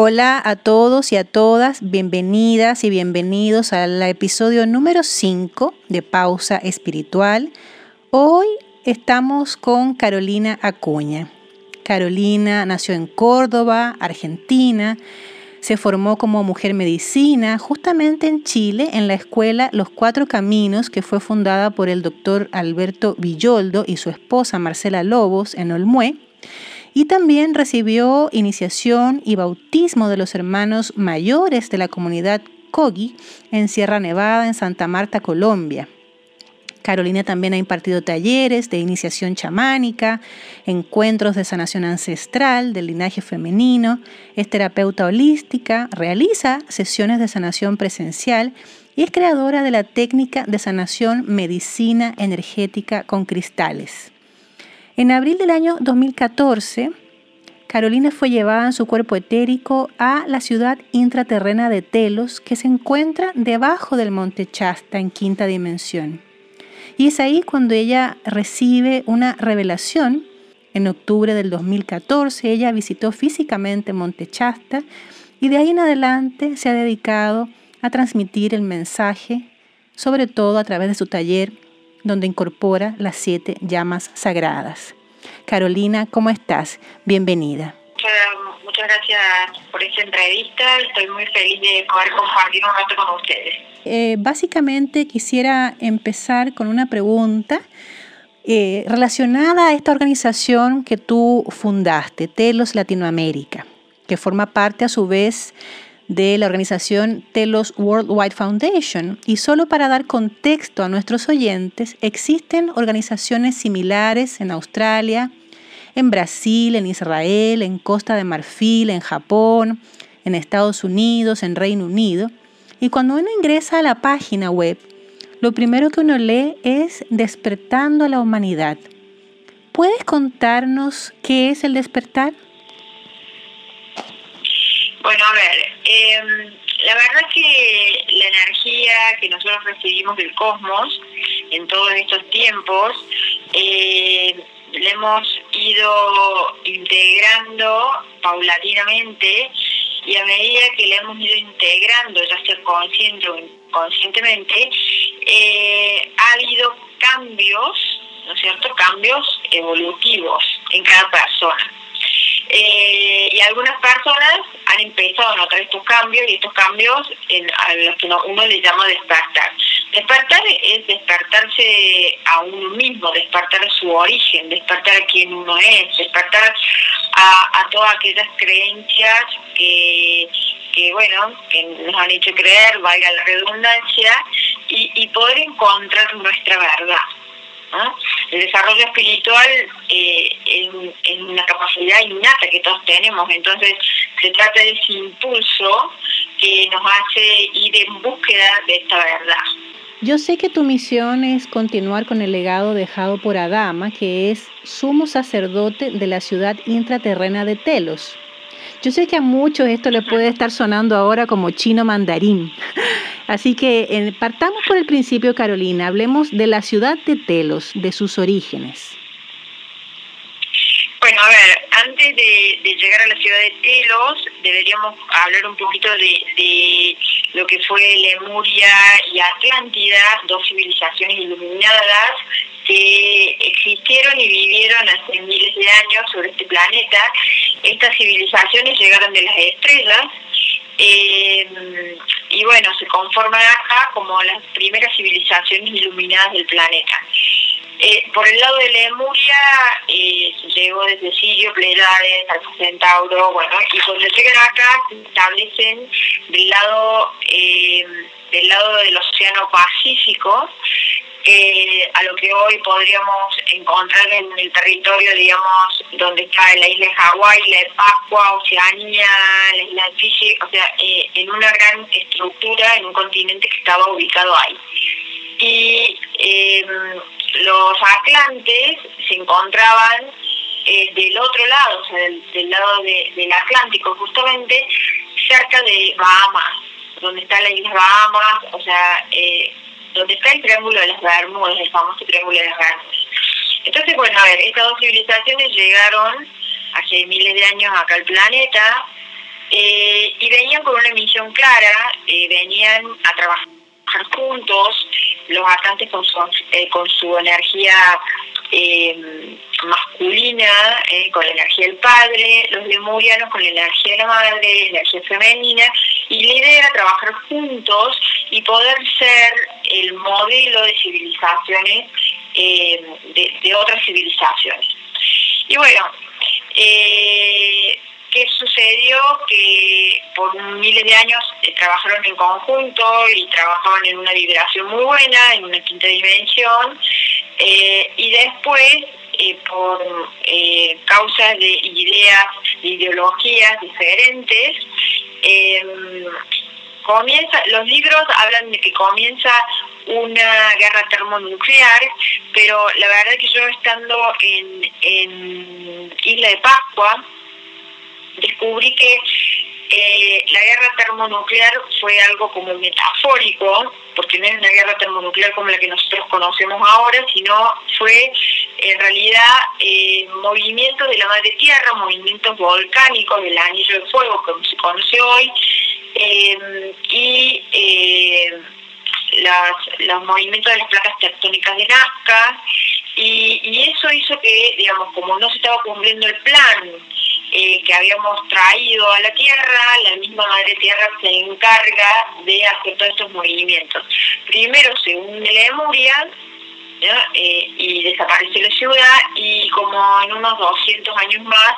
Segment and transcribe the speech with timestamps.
[0.00, 6.56] Hola a todos y a todas, bienvenidas y bienvenidos al episodio número 5 de Pausa
[6.58, 7.52] Espiritual.
[8.12, 8.46] Hoy
[8.84, 11.32] estamos con Carolina Acuña.
[11.82, 14.96] Carolina nació en Córdoba, Argentina.
[15.58, 21.02] Se formó como mujer medicina justamente en Chile en la escuela Los Cuatro Caminos que
[21.02, 26.14] fue fundada por el doctor Alberto Villoldo y su esposa Marcela Lobos en Olmué
[26.94, 33.16] y también recibió iniciación y bautismo de los hermanos mayores de la comunidad Kogi
[33.50, 35.88] en Sierra Nevada, en Santa Marta, Colombia.
[36.88, 40.22] Carolina también ha impartido talleres de iniciación chamánica,
[40.64, 44.00] encuentros de sanación ancestral del linaje femenino,
[44.36, 48.54] es terapeuta holística, realiza sesiones de sanación presencial
[48.96, 54.10] y es creadora de la técnica de sanación medicina energética con cristales.
[54.98, 56.90] En abril del año 2014,
[57.68, 62.66] Carolina fue llevada en su cuerpo etérico a la ciudad intraterrena de Telos, que se
[62.66, 66.20] encuentra debajo del monte Chasta en quinta dimensión.
[66.96, 70.24] Y es ahí cuando ella recibe una revelación.
[70.74, 74.82] En octubre del 2014 ella visitó físicamente Monte Chasta
[75.40, 77.48] y de ahí en adelante se ha dedicado
[77.82, 79.48] a transmitir el mensaje,
[79.94, 81.67] sobre todo a través de su taller
[82.08, 84.96] donde incorpora las siete llamas sagradas.
[85.46, 86.80] Carolina, ¿cómo estás?
[87.04, 87.74] Bienvenida.
[88.64, 89.20] Muchas, gracias
[89.70, 90.64] por esta entrevista.
[90.88, 93.54] Estoy muy feliz de poder compartir un rato con ustedes.
[93.84, 97.60] Eh, básicamente quisiera empezar con una pregunta
[98.44, 103.66] eh, relacionada a esta organización que tú fundaste, Telos Latinoamérica,
[104.06, 105.54] que forma parte a su vez
[106.08, 109.18] de la organización Telos Worldwide Foundation.
[109.26, 115.30] Y solo para dar contexto a nuestros oyentes, existen organizaciones similares en Australia,
[115.94, 119.80] en Brasil, en Israel, en Costa de Marfil, en Japón,
[120.24, 122.30] en Estados Unidos, en Reino Unido.
[122.80, 124.78] Y cuando uno ingresa a la página web,
[125.40, 128.78] lo primero que uno lee es Despertando a la Humanidad.
[129.72, 132.32] ¿Puedes contarnos qué es el despertar?
[135.00, 136.54] Bueno, a ver, em,
[136.84, 141.00] la verdad es que la energía que nosotros recibimos del cosmos
[141.50, 143.04] en todos estos tiempos,
[143.52, 144.34] eh,
[144.72, 147.90] la hemos ido integrando
[148.22, 149.50] paulatinamente
[150.04, 154.70] y a medida que la hemos ido integrando, ya sea consciente o inconscientemente,
[155.26, 158.74] eh, ha habido cambios, ¿no es cierto?
[158.74, 161.72] Cambios evolutivos en cada persona.
[162.48, 167.10] Eh, y algunas personas han empezado a notar estos cambios y estos cambios
[167.66, 169.52] a los que uno le llama despertar.
[169.92, 176.54] Despertar es despertarse a uno mismo, despertar su origen, despertar a quien uno es, despertar
[177.14, 179.24] a, todas aquellas creencias
[179.54, 180.28] que,
[180.72, 184.24] que, bueno, que nos han hecho creer, valga la redundancia,
[184.68, 186.96] y, y poder encontrar nuestra verdad.
[188.30, 189.46] El desarrollo espiritual
[189.88, 193.74] eh, es, una capacidad innata que todos tenemos, entonces
[194.20, 195.92] se trata de ese impulso
[196.38, 199.44] que nos hace ir en búsqueda de esta verdad.
[200.00, 204.48] Yo sé que tu misión es continuar con el legado dejado por Adama, que es
[204.62, 208.16] sumo sacerdote de la ciudad intraterrena de Telos.
[208.82, 212.52] Yo sé que a muchos esto le puede estar sonando ahora como chino mandarín.
[213.26, 215.88] Así que partamos por el principio, Carolina.
[215.88, 218.96] Hablemos de la ciudad de Telos, de sus orígenes.
[221.00, 225.88] Bueno, a ver, antes de, llegar a la ciudad de Telos, deberíamos hablar un poquito
[225.96, 226.96] de,
[227.34, 228.74] lo que fue Lemuria
[229.12, 232.12] y Atlántida, dos civilizaciones iluminadas
[232.68, 237.12] que existieron y vivieron hace miles de años sobre este planeta.
[237.62, 240.06] Estas civilizaciones llegaron de las estrellas
[240.76, 241.96] eh,
[242.30, 247.00] y bueno, se conforman acá como las primeras civilizaciones iluminadas del planeta.
[247.80, 249.36] Eh, por el lado de Lemuria,
[249.86, 255.90] eh, llegó desde Sirio, Pleiades, Alfa Centauro, bueno, y cuando llegan acá se establecen
[256.28, 257.86] del lado, eh,
[258.32, 260.50] del lado del Océano Pacífico,
[261.94, 266.94] a lo que hoy podríamos encontrar en el territorio, digamos, donde está la isla de
[266.94, 269.06] Hawái, la de Pascua, Oceanía,
[269.52, 273.92] la isla de Fiji, o sea, en una gran estructura, en un continente que estaba
[273.92, 274.56] ubicado ahí.
[275.40, 275.98] Y
[277.34, 280.10] los atlantes se encontraban
[280.64, 284.66] eh, del otro lado, o sea, del, lado del Atlántico, justamente
[285.26, 286.62] cerca de Bahamas,
[287.00, 289.54] donde está la isla Bahamas, o sea, eh,
[289.98, 292.96] donde está el Triángulo de las Bermudas, el famoso Triángulo de las Bermudas.
[293.64, 296.26] Entonces, bueno, a ver, estas dos civilizaciones llegaron
[296.74, 298.86] hace miles de años acá al planeta
[299.50, 303.48] y venían con una misión clara, venían a trabajar
[304.14, 304.88] juntos,
[305.28, 306.18] los atlantes con su,
[306.70, 308.00] con su energía
[309.64, 310.52] masculina,
[311.12, 315.64] con la energía del padre, los lemurianos con la energía de la madre, energía femenina,
[316.08, 318.00] y la idea era trabajar juntos
[318.30, 319.32] y poder ser
[319.70, 321.90] el modelo de civilizaciones,
[322.34, 324.68] de, de otras civilizaciones.
[325.48, 325.90] Y bueno,
[326.54, 327.78] eh,
[328.10, 328.98] ¿qué sucedió?
[329.28, 334.84] Que por miles de años eh, trabajaron en conjunto y trabajaban en una vibración muy
[334.84, 336.78] buena, en una quinta dimensión,
[337.38, 338.84] eh, y después,
[339.18, 340.08] eh, por
[340.84, 342.26] causas de ideas,
[342.62, 344.56] de ideologías diferentes,
[346.82, 349.30] comienza, los libros hablan de que comienza
[349.86, 351.80] una guerra termonuclear,
[352.32, 357.04] pero la verdad que yo estando en, en Isla de Pascua,
[358.16, 358.98] descubrí que
[359.70, 365.48] eh, la guerra termonuclear fue algo como metafórico, porque no es una guerra termonuclear como
[365.48, 368.10] la que nosotros conocemos ahora, sino fue
[368.58, 374.44] en realidad eh, movimientos de la madre tierra, movimientos volcánicos del anillo de fuego, como
[374.44, 375.32] se conoce hoy,
[375.94, 378.42] eh, y eh,
[379.78, 382.42] los movimientos de las placas tectónicas de Nazca,
[383.00, 386.72] y, eso hizo que, digamos, como no se estaba cumpliendo el plan
[387.30, 392.76] eh, que habíamos traído a la Tierra, la misma Madre Tierra se encarga de hacer
[392.76, 393.84] todos estos movimientos.
[394.26, 396.10] Primero se une Lemuria,
[396.80, 401.54] eh, y desaparece la ciudad y como en unos 200 años más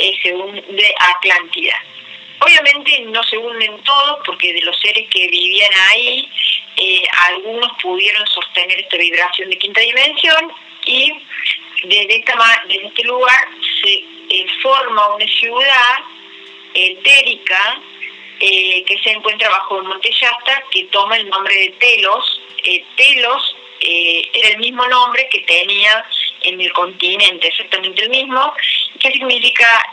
[0.00, 1.80] eh, se hunde Atlántida.
[2.40, 6.28] Obviamente no se unen todos porque de los seres que vivían ahí,
[6.76, 10.52] eh, algunos pudieron sostener esta vibración de quinta dimensión
[10.86, 11.12] y
[11.84, 13.48] desde, este lugar
[13.80, 14.04] se
[14.60, 15.98] forma una ciudad
[16.74, 17.80] etérica
[18.40, 22.40] que se encuentra bajo el monte Yasta que toma el nombre de Telos.
[22.96, 26.04] Telos era el mismo nombre que tenía
[26.42, 28.54] en el continente, exactamente el mismo,
[28.98, 29.86] que significa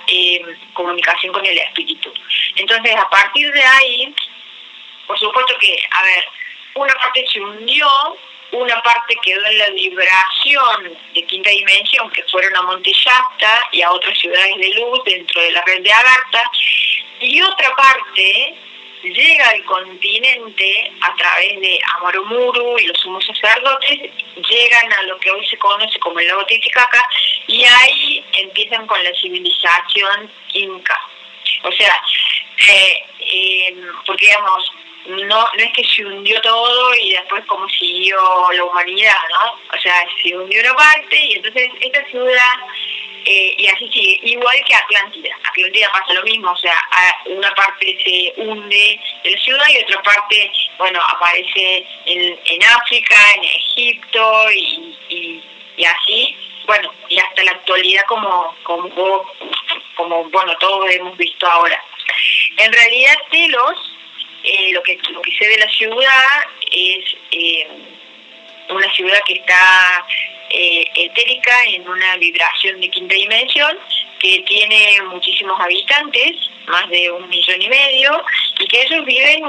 [0.74, 2.14] comunicación con el espíritu.
[2.56, 4.14] Entonces, a partir de ahí,
[5.08, 6.26] por supuesto que, a ver,
[6.76, 7.88] una parte se hundió,
[8.52, 12.92] una parte quedó en la vibración de quinta dimensión, que fueron a Monte
[13.72, 16.52] y a otras ciudades de luz dentro de la red de Agartha,
[17.22, 18.56] y otra parte
[19.04, 24.12] llega al continente a través de Amoromuru y los sumos sacerdotes,
[24.50, 27.08] llegan a lo que hoy se conoce como el lago Titicaca,
[27.48, 31.00] y ahí empiezan con la civilización inca.
[31.64, 32.02] O sea,
[32.70, 33.76] eh, eh,
[34.06, 34.72] porque digamos,
[35.08, 38.18] no, no es que se hundió todo y después como siguió
[38.54, 39.78] la humanidad, ¿no?
[39.78, 42.56] O sea, se hundió una parte y entonces esta ciudad,
[43.26, 45.36] eh, y así sigue, igual que Atlántida.
[45.44, 46.76] Atlántida pasa lo mismo, o sea,
[47.26, 53.16] una parte se hunde de la ciudad y otra parte, bueno, aparece en, en África,
[53.36, 55.44] en Egipto y, y,
[55.78, 58.90] y así bueno, y hasta la actualidad como, como,
[59.96, 61.84] como bueno, todos hemos visto ahora.
[62.58, 63.98] En realidad Telos,
[64.44, 67.68] eh, lo, que, lo que sé de la ciudad es eh,
[68.72, 70.06] una ciudad que está
[70.50, 73.78] eh, etérica en una vibración de quinta dimensión,
[74.20, 76.34] que tiene muchísimos habitantes,
[76.68, 78.24] más de un millón y medio,
[78.60, 79.42] y que ellos viven,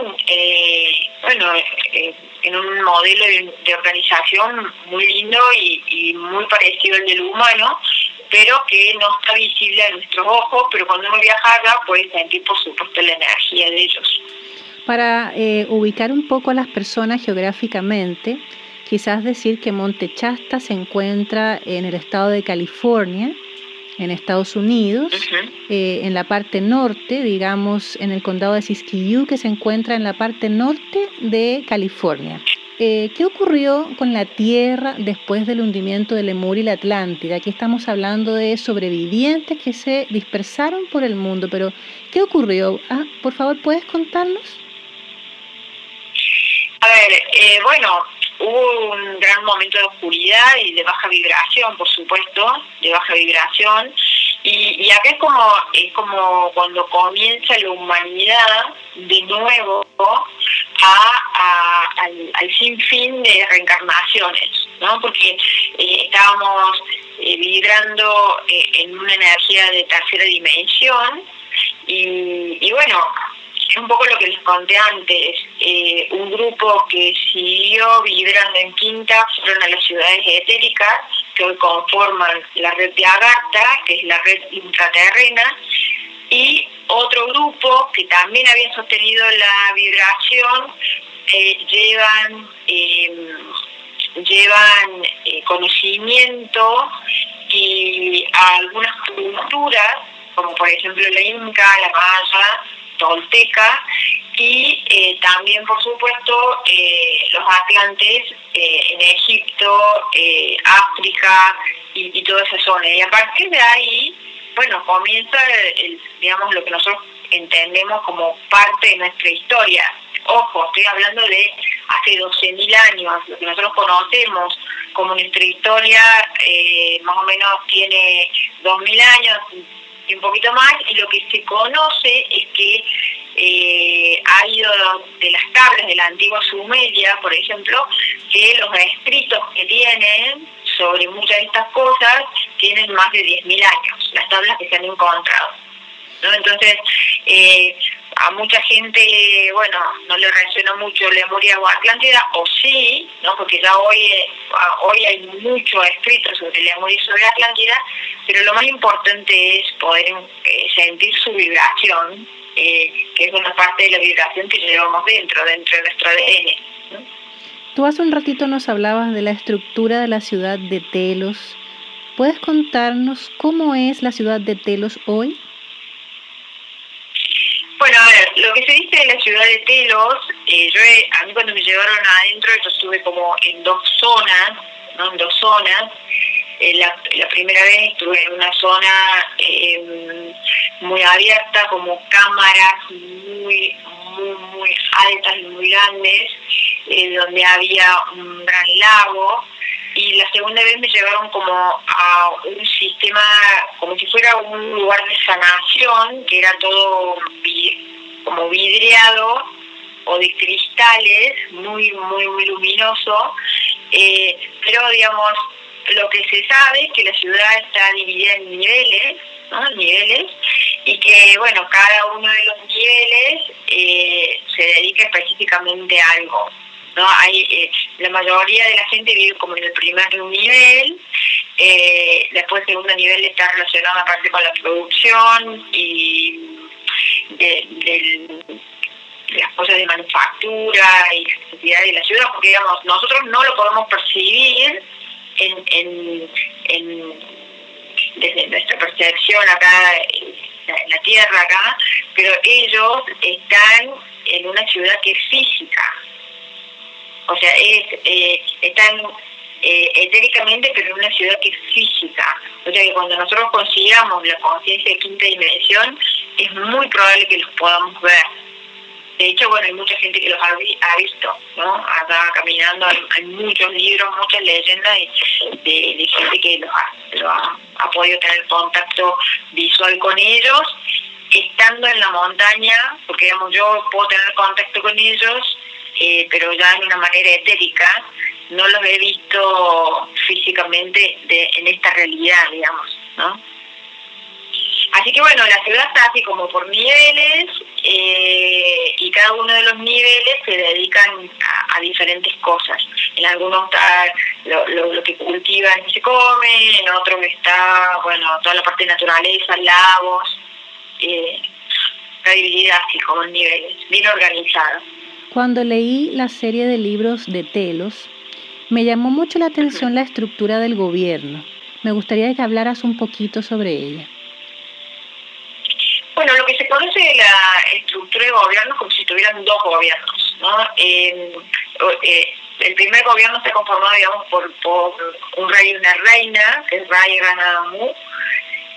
[1.22, 1.52] bueno,
[2.42, 3.24] en un modelo
[3.64, 7.78] de, organización muy lindo y, muy parecido al del humano,
[8.30, 12.42] pero que no está visible a nuestros ojos, pero cuando uno viaja acá puede sentir
[12.44, 14.22] por supuesto la energía de ellos.
[14.86, 18.38] Para eh, ubicar un poco a las personas geográficamente,
[18.92, 23.34] quizás decir que Monte Chasta se encuentra en el estado de California,
[23.96, 25.14] en Estados Unidos,
[25.70, 30.04] eh, en la parte norte, digamos, en el condado de Siskiyou, que se encuentra en
[30.04, 32.38] la parte norte de California.
[32.78, 37.36] Eh, ¿Qué ocurrió con la Tierra después del hundimiento de Lemur y la Atlántida?
[37.36, 41.72] Aquí estamos hablando de sobrevivientes que se dispersaron por el mundo, pero
[42.10, 42.78] ¿qué ocurrió?
[42.90, 44.60] Ah, por favor, ¿puedes contarnos?
[46.82, 47.88] A ver, eh, bueno,
[48.38, 53.94] hubo un gran momento de oscuridad y de baja vibración, por supuesto, de baja vibración.
[54.44, 59.86] Y, acá es como, es como cuando comienza la humanidad de nuevo
[60.82, 65.00] a, al, sinfín de reencarnaciones, ¿no?
[65.00, 65.36] Porque
[65.78, 66.82] eh, estábamos
[67.20, 71.22] eh, vibrando eh, en una energía de tercera dimensión
[71.86, 72.98] y, y bueno,
[73.72, 78.72] es un poco lo que les conté antes, eh, un grupo que siguió vibrando en
[78.74, 81.00] quinta fueron a las ciudades etéricas
[81.34, 85.56] que hoy conforman la red de Agartha, que es la red intraterrena,
[86.28, 90.72] y otro grupo que también había sostenido la vibración
[91.32, 96.90] eh, llevan em, llevan eh, conocimiento
[97.48, 99.96] y algunas culturas
[100.34, 102.62] como por ejemplo la inca, la maya,
[103.02, 103.84] tolteca
[104.36, 106.62] y eh, también por supuesto
[107.32, 109.80] los atlantes en Egipto,
[110.64, 111.56] África
[111.94, 114.14] y, y toda esa zona y a partir de ahí
[114.54, 115.38] bueno, comienza,
[115.76, 119.84] el, digamos, lo que nosotros entendemos como parte de nuestra historia.
[120.26, 121.52] Ojo, estoy hablando de
[121.88, 124.58] hace 12.000 años, lo que nosotros conocemos
[124.92, 126.00] como nuestra historia
[126.46, 128.30] eh, más o menos tiene
[128.62, 129.38] 2.000 años
[130.06, 132.84] y un poquito más, y lo que se conoce es que
[133.34, 134.70] eh, ha ido
[135.20, 137.86] de las tablas de la antigua Sumeria, por ejemplo,
[138.30, 142.24] que los escritos que tienen sobre muchas de estas cosas
[142.58, 145.48] tienen más de 10.000 años, las tablas que se han encontrado.
[146.22, 146.32] ¿no?
[146.32, 146.76] Entonces,
[147.26, 147.76] eh,
[148.22, 153.36] a mucha gente, bueno, no le resuena mucho Lemuria o Atlántida, o sí, ¿no?
[153.36, 154.26] porque ya hoy, eh,
[154.82, 157.74] hoy hay mucho escrito sobre Lemuria y sobre Atlántida,
[158.26, 160.06] pero lo más importante es poder
[160.44, 165.76] eh, sentir su vibración, que es una parte de la vibración que llevamos dentro, dentro
[165.76, 167.06] de nuestro ADN.
[167.74, 171.56] Tú hace un ratito nos hablabas de la estructura de la ciudad de Telos.
[172.18, 175.38] ¿Puedes contarnos cómo es la ciudad de Telos hoy?
[177.82, 180.14] Bueno, a ver, lo que se dice de la ciudad de Telos,
[180.46, 180.80] eh, yo
[181.20, 184.52] a mí cuando me llevaron adentro, yo estuve como en dos zonas,
[184.96, 185.10] ¿no?
[185.10, 185.90] En dos zonas.
[186.60, 188.92] Eh, la, primera vez estuve en una zona
[189.38, 190.32] em,
[190.82, 193.76] muy abierta, como cámaras muy,
[194.16, 194.76] muy, muy
[195.08, 196.30] altas y muy grandes,
[196.86, 199.44] eh, donde había un gran lago
[199.94, 201.52] y la segunda vez me llevaron como
[201.86, 203.20] a un sistema,
[203.78, 207.16] como si fuera un lugar de sanación, que era todo
[208.24, 209.44] como vidriado
[210.04, 213.34] o de cristales, muy, muy, muy luminoso,
[213.90, 215.32] eh, pero digamos,
[215.94, 219.16] lo que se sabe es que la ciudad está dividida en niveles,
[219.50, 219.70] ¿no?
[219.70, 220.26] niveles,
[220.84, 226.50] y que, bueno, cada uno de los niveles eh, se dedica específicamente a algo.
[226.96, 227.06] ¿no?
[227.20, 230.98] Hay, eh, la mayoría de la gente vive como en el primer nivel,
[232.32, 236.61] después el segundo nivel está relacionado aparte con la producción y
[237.30, 238.28] de,
[239.30, 243.88] las cosas de manufactura y necesidad de la ciudad, porque digamos, nosotros no lo podemos
[243.88, 244.82] percibir
[245.38, 246.30] en, en,
[246.64, 247.14] en
[248.16, 249.92] desde nuestra percepción acá
[250.66, 251.78] en la tierra acá,
[252.14, 253.90] pero ellos están
[254.26, 255.94] en una ciudad que es física,
[257.28, 259.00] o sea, es, eh, están
[259.62, 262.36] eh, etéricamente, pero en una ciudad que es física.
[262.66, 265.98] O sea, que cuando nosotros consigamos la conciencia de quinta dimensión,
[266.38, 268.24] es muy probable que los podamos ver.
[269.18, 271.74] De hecho, bueno, hay mucha gente que los ha, visto, ¿no?
[271.74, 274.98] Acá caminando, hay, muchos libros, muchas leyendas
[275.62, 276.70] de, gente que los
[277.24, 279.16] ha, ha podido tener contacto
[279.52, 280.76] visual con ellos
[281.30, 285.56] estando en la montaña, porque digamos yo puedo tener contacto con ellos
[285.98, 288.04] eh, pero ya en una manera etérica,
[288.50, 293.40] no los he visto físicamente de, en esta realidad, digamos, ¿no?
[295.02, 297.46] Así que bueno, la ciudad está así como por niveles
[297.82, 301.28] eh, y cada uno de los niveles se dedican
[301.74, 302.80] a, diferentes cosas.
[303.16, 308.54] En algunos está lo, lo, que cultivan y se come, en otros está, bueno, toda
[308.54, 310.38] la parte de naturaleza, lagos,
[311.00, 311.42] eh,
[312.18, 314.80] está dividida así como en niveles, bien organizada.
[315.30, 318.08] Cuando leí la serie de libros de Telos,
[318.70, 321.44] me llamó mucho la atención la estructura del gobierno.
[321.82, 324.08] Me gustaría que hablaras un poquito sobre ella.
[326.14, 329.62] Bueno, lo que se conoce de la estructura de gobierno es como si tuvieran dos
[329.64, 330.36] gobiernos.
[330.40, 330.68] ¿no?
[330.76, 331.32] Eh,
[332.60, 334.94] el primer gobierno está conformado, digamos, por, por
[335.36, 337.94] un rey y una reina, que es Ray Ranadamu,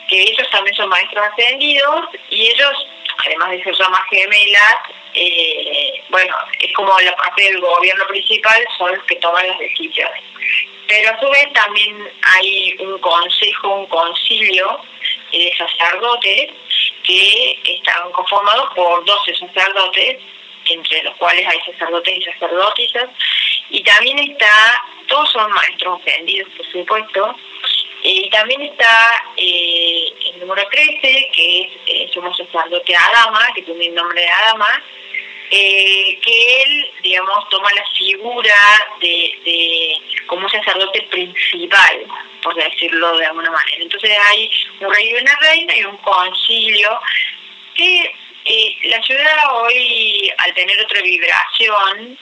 [0.07, 2.87] que ellos también son maestros ascendidos, y ellos,
[3.25, 4.75] además de ser llamas gemelas,
[5.13, 10.23] eh, bueno, es como la parte del gobierno principal, son los que toman las decisiones.
[10.87, 14.79] Pero a su vez también hay un consejo, un concilio
[15.31, 16.51] de sacerdotes
[17.05, 20.17] que están conformados por 12 sacerdotes,
[20.65, 23.09] entre los cuales hay sacerdotes y sacerdotisas,
[23.69, 27.35] y también está, todos son maestros ofendidos, por supuesto,
[28.03, 33.87] y también está eh, el número 13, que es eh, sumo sacerdote Adama, que tiene
[33.87, 34.83] el nombre de Adama,
[35.51, 38.55] eh, que él, digamos, toma la figura
[38.99, 42.05] de, como un sacerdote principal,
[42.41, 43.77] por decirlo de alguna manera.
[43.83, 44.49] Entonces hay
[44.79, 46.99] un rey y una reina y un concilio
[47.75, 52.17] Que eh, la ciudad hoy, al tener otra vibración,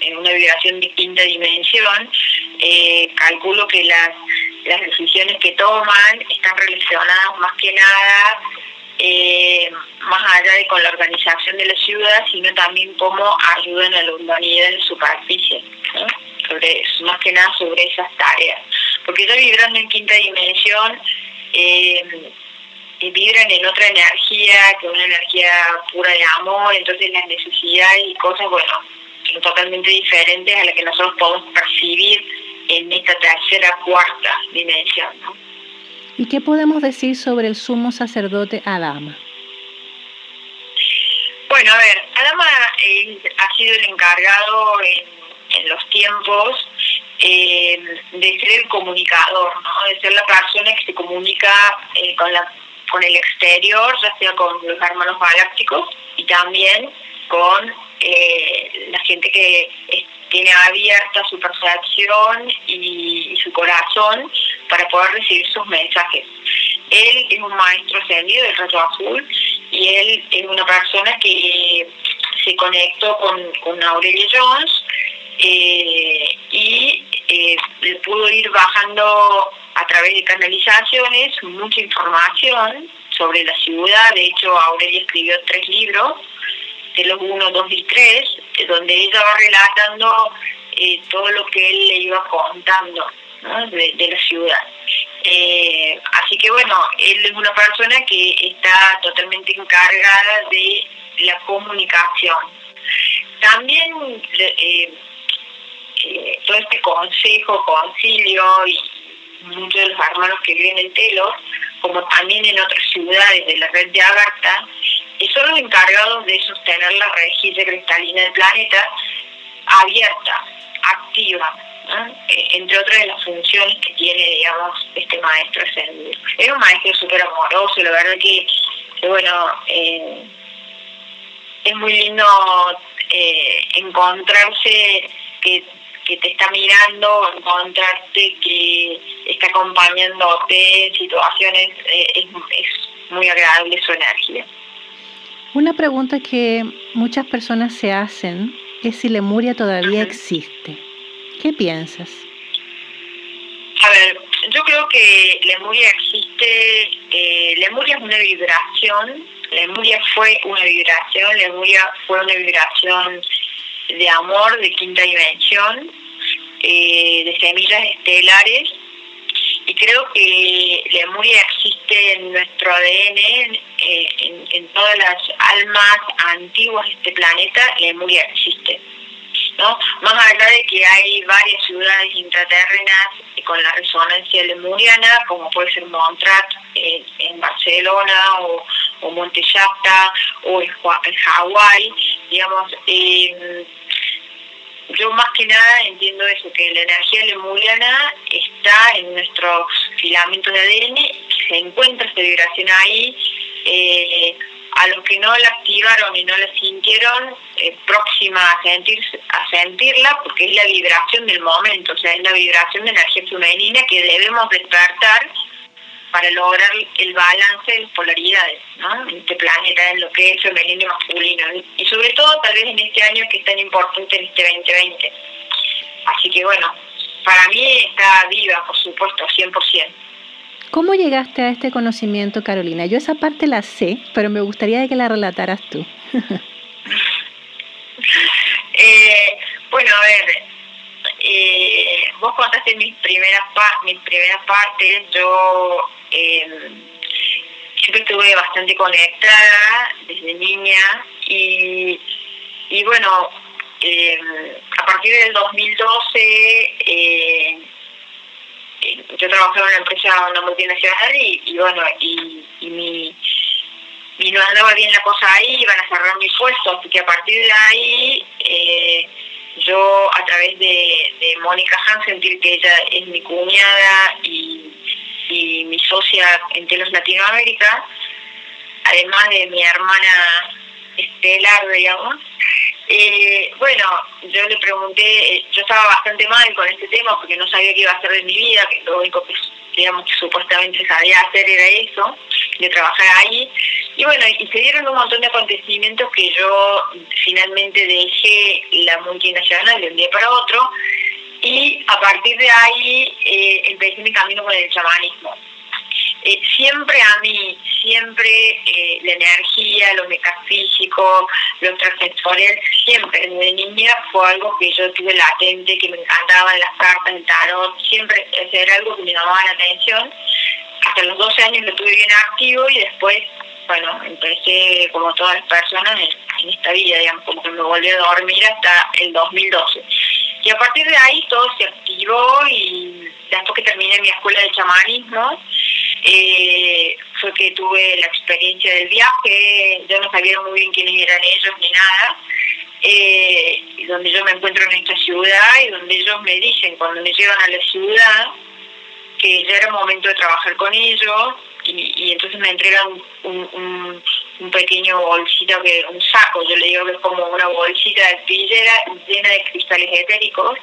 [0.00, 2.10] en una vibración de quinta dimensión,
[2.58, 4.10] eh, calculo que las,
[4.64, 8.40] las decisiones que toman están relacionadas más que nada
[8.98, 9.70] eh,
[10.00, 14.14] más allá de con la organización de la ciudad, sino también cómo ayudan a la
[14.14, 16.06] humanidad en superficie, ¿no?
[16.48, 18.60] sobre, más que nada sobre esas tareas.
[19.04, 21.00] Porque ya vibrando en quinta dimensión,
[21.52, 22.32] eh,
[23.00, 25.50] vibran en otra energía, que es una energía
[25.92, 28.80] pura de amor, entonces las necesidades y cosas, bueno,
[29.30, 32.24] son totalmente diferentes a las que nosotros podemos percibir
[32.68, 35.10] en esta tercera, cuarta dimensión.
[36.16, 39.18] ¿Y qué podemos decir sobre el sumo sacerdote Adama?
[41.48, 42.46] Bueno, a ver, Adama
[42.84, 46.68] eh, ha sido el encargado en, los tiempos
[47.20, 47.78] eh,
[48.12, 49.88] de ser el comunicador, ¿no?
[49.88, 52.52] de ser la persona que se comunica eh, con, la,
[52.90, 56.90] con el exterior, ya sea con los hermanos galácticos y también
[57.28, 57.72] con
[58.90, 59.70] la gente que
[60.34, 64.32] tiene abierta su percepción y, su corazón
[64.68, 66.26] para poder recibir sus mensajes.
[66.90, 69.28] Él es un maestro ascendido del rayo azul
[69.70, 71.88] y él es una persona que
[72.42, 74.84] se conectó con, con Aurelia Jones
[75.38, 83.54] eh, y eh, le pudo ir bajando a través de canalizaciones mucha información sobre la
[83.58, 84.14] ciudad.
[84.14, 86.14] De hecho, Aurelia escribió tres libros,
[87.02, 88.24] los 1, 2 y 3,
[88.68, 90.32] donde ella va relatando
[90.76, 93.06] eh, todo lo que él le iba contando
[93.70, 94.66] de, la ciudad.
[95.24, 100.84] Eh, así que bueno, él es una persona que está totalmente encargada de
[101.24, 102.38] la comunicación.
[103.40, 104.92] También eh,
[106.46, 108.78] todo este consejo, concilio y
[109.44, 111.34] muchos de los hermanos que viven en Telos,
[111.80, 114.68] como también en otras ciudades de la red de Agartha,
[115.18, 118.90] y son los encargados de sostener la rejilla cristalina del planeta
[119.66, 120.44] abierta,
[120.82, 121.56] activa,
[122.28, 126.10] eh, entre otras de las funciones que tiene, digamos, este maestro ascendido.
[126.38, 128.46] Es un maestro súper amoroso, la verdad que,
[129.06, 130.22] bueno, eh,
[131.64, 132.26] es muy lindo
[133.10, 135.64] eh, encontrarse que,
[136.04, 143.92] que te está mirando, encontrarte que está acompañándote en situaciones, es, es muy agradable su
[143.92, 144.46] energía.
[145.54, 146.64] Una pregunta que
[146.94, 150.76] muchas personas se hacen es si Lemuria todavía existe.
[151.40, 152.10] ¿Qué piensas?
[153.80, 160.64] A ver, yo creo que Lemuria existe, eh, Lemuria es una vibración, Lemuria fue una
[160.64, 163.22] vibración, Lemuria fue una vibración
[163.90, 165.92] de amor de quinta dimensión,
[166.62, 168.72] eh, de semillas estelares
[169.66, 174.08] y creo que Lemuria existe en nuestro ADN, eh,
[174.52, 175.96] en, todas las almas
[176.32, 178.80] antiguas de este planeta, Lemuria existe.
[179.58, 179.78] ¿no?
[180.02, 183.08] Más allá de que hay varias ciudades intraterrenas
[183.44, 188.64] con la resonancia lemuriana, como puede ser Montrat en Barcelona o,
[189.02, 189.40] o Monte
[190.42, 190.70] o en,
[191.04, 191.92] en Hawái,
[192.30, 193.66] digamos, eh,
[194.90, 199.66] yo más que nada entiendo eso, que la energía lemuriana está en nuestros
[199.98, 200.96] filamentos de ADN,
[201.48, 203.16] se encuentra esta vibración ahí,
[203.64, 204.36] eh,
[204.72, 209.48] a los que no la activaron y no la sintieron, eh, próxima a, sentir, a
[209.48, 213.80] sentirla, porque es la vibración del momento, o sea, es la vibración de energía femenina
[213.88, 215.30] que debemos despertar
[216.14, 219.08] para lograr el balance de las polaridades ¿no?
[219.08, 221.44] en este planeta, en lo que es femenino y masculino.
[221.76, 225.12] Y sobre todo tal vez en este año que es tan importante, en este 2020.
[226.06, 226.72] Así que bueno,
[227.24, 229.88] para mí está viva, por supuesto, 100%.
[230.70, 232.86] ¿Cómo llegaste a este conocimiento, Carolina?
[232.86, 235.84] Yo esa parte la sé, pero me gustaría que la relataras tú.
[238.74, 240.44] eh, bueno, a ver,
[241.26, 243.40] eh, vos contaste mis primeras,
[243.84, 246.70] mis primeras partes, yo eh,
[247.80, 251.98] siempre estuve bastante conectada desde niña y,
[252.68, 253.30] y bueno,
[253.80, 257.58] eh, a partir del 2012 eh,
[259.16, 263.16] yo trabajaba en una empresa, una multinacional y, y bueno, y, y mi
[264.18, 267.06] y no andaba bien la cosa ahí, iban a cerrar mi puesto, así que a
[267.06, 269.08] partir de ahí eh,
[269.58, 274.74] yo a través de, de Mónica Han sentir que ella es mi cuñada y
[275.28, 277.84] y mi socia en Telos Latinoamérica,
[278.84, 280.54] además de mi hermana
[280.96, 282.16] estelar, digamos,
[282.88, 283.84] Eh, bueno,
[284.22, 287.80] yo le pregunté, eh, yo estaba bastante mal con este tema porque no sabía qué
[287.80, 289.34] iba a hacer de mi vida, que lo único que
[289.76, 292.16] digamos que supuestamente sabía hacer era eso,
[292.58, 293.50] de trabajar ahí.
[293.96, 296.82] Y bueno, y se dieron un montón de acontecimientos que yo
[297.24, 300.70] finalmente dejé la multinacional de un día para otro
[301.42, 305.34] y a partir de ahí eh, empecé mi camino con el chamanismo.
[306.26, 311.28] Eh, siempre a mí, siempre eh, la energía, lo metafísico,
[311.60, 312.40] lo transexual,
[312.86, 317.26] siempre desde niña fue algo que yo tuve latente, que me encantaban las cartas, el
[317.26, 320.10] tarot, siempre era algo que me llamaba la atención.
[320.86, 323.18] Hasta los 12 años lo tuve bien activo y después,
[323.66, 327.98] bueno, empecé como todas las personas en, esta vida, digamos, como que me volví a
[327.98, 329.82] dormir hasta el 2012.
[330.42, 334.50] Y a partir de ahí todo se activó y después que terminé mi escuela de
[334.50, 335.38] chamanismo,
[336.04, 341.20] eh, fue que tuve la experiencia del viaje, yo no sabía muy bien quiénes eran
[341.24, 342.18] ellos ni nada,
[342.82, 347.10] eh, donde yo me encuentro en esta ciudad y donde ellos me dicen cuando me
[347.10, 348.26] llevan a la ciudad
[349.18, 354.02] que ya era momento de trabajar con ellos y, entonces me entregan un,
[354.40, 358.16] un, pequeño bolsito, que un saco, yo le digo que es como una bolsita de
[358.26, 358.72] pillera
[359.08, 360.58] llena de cristales etéricos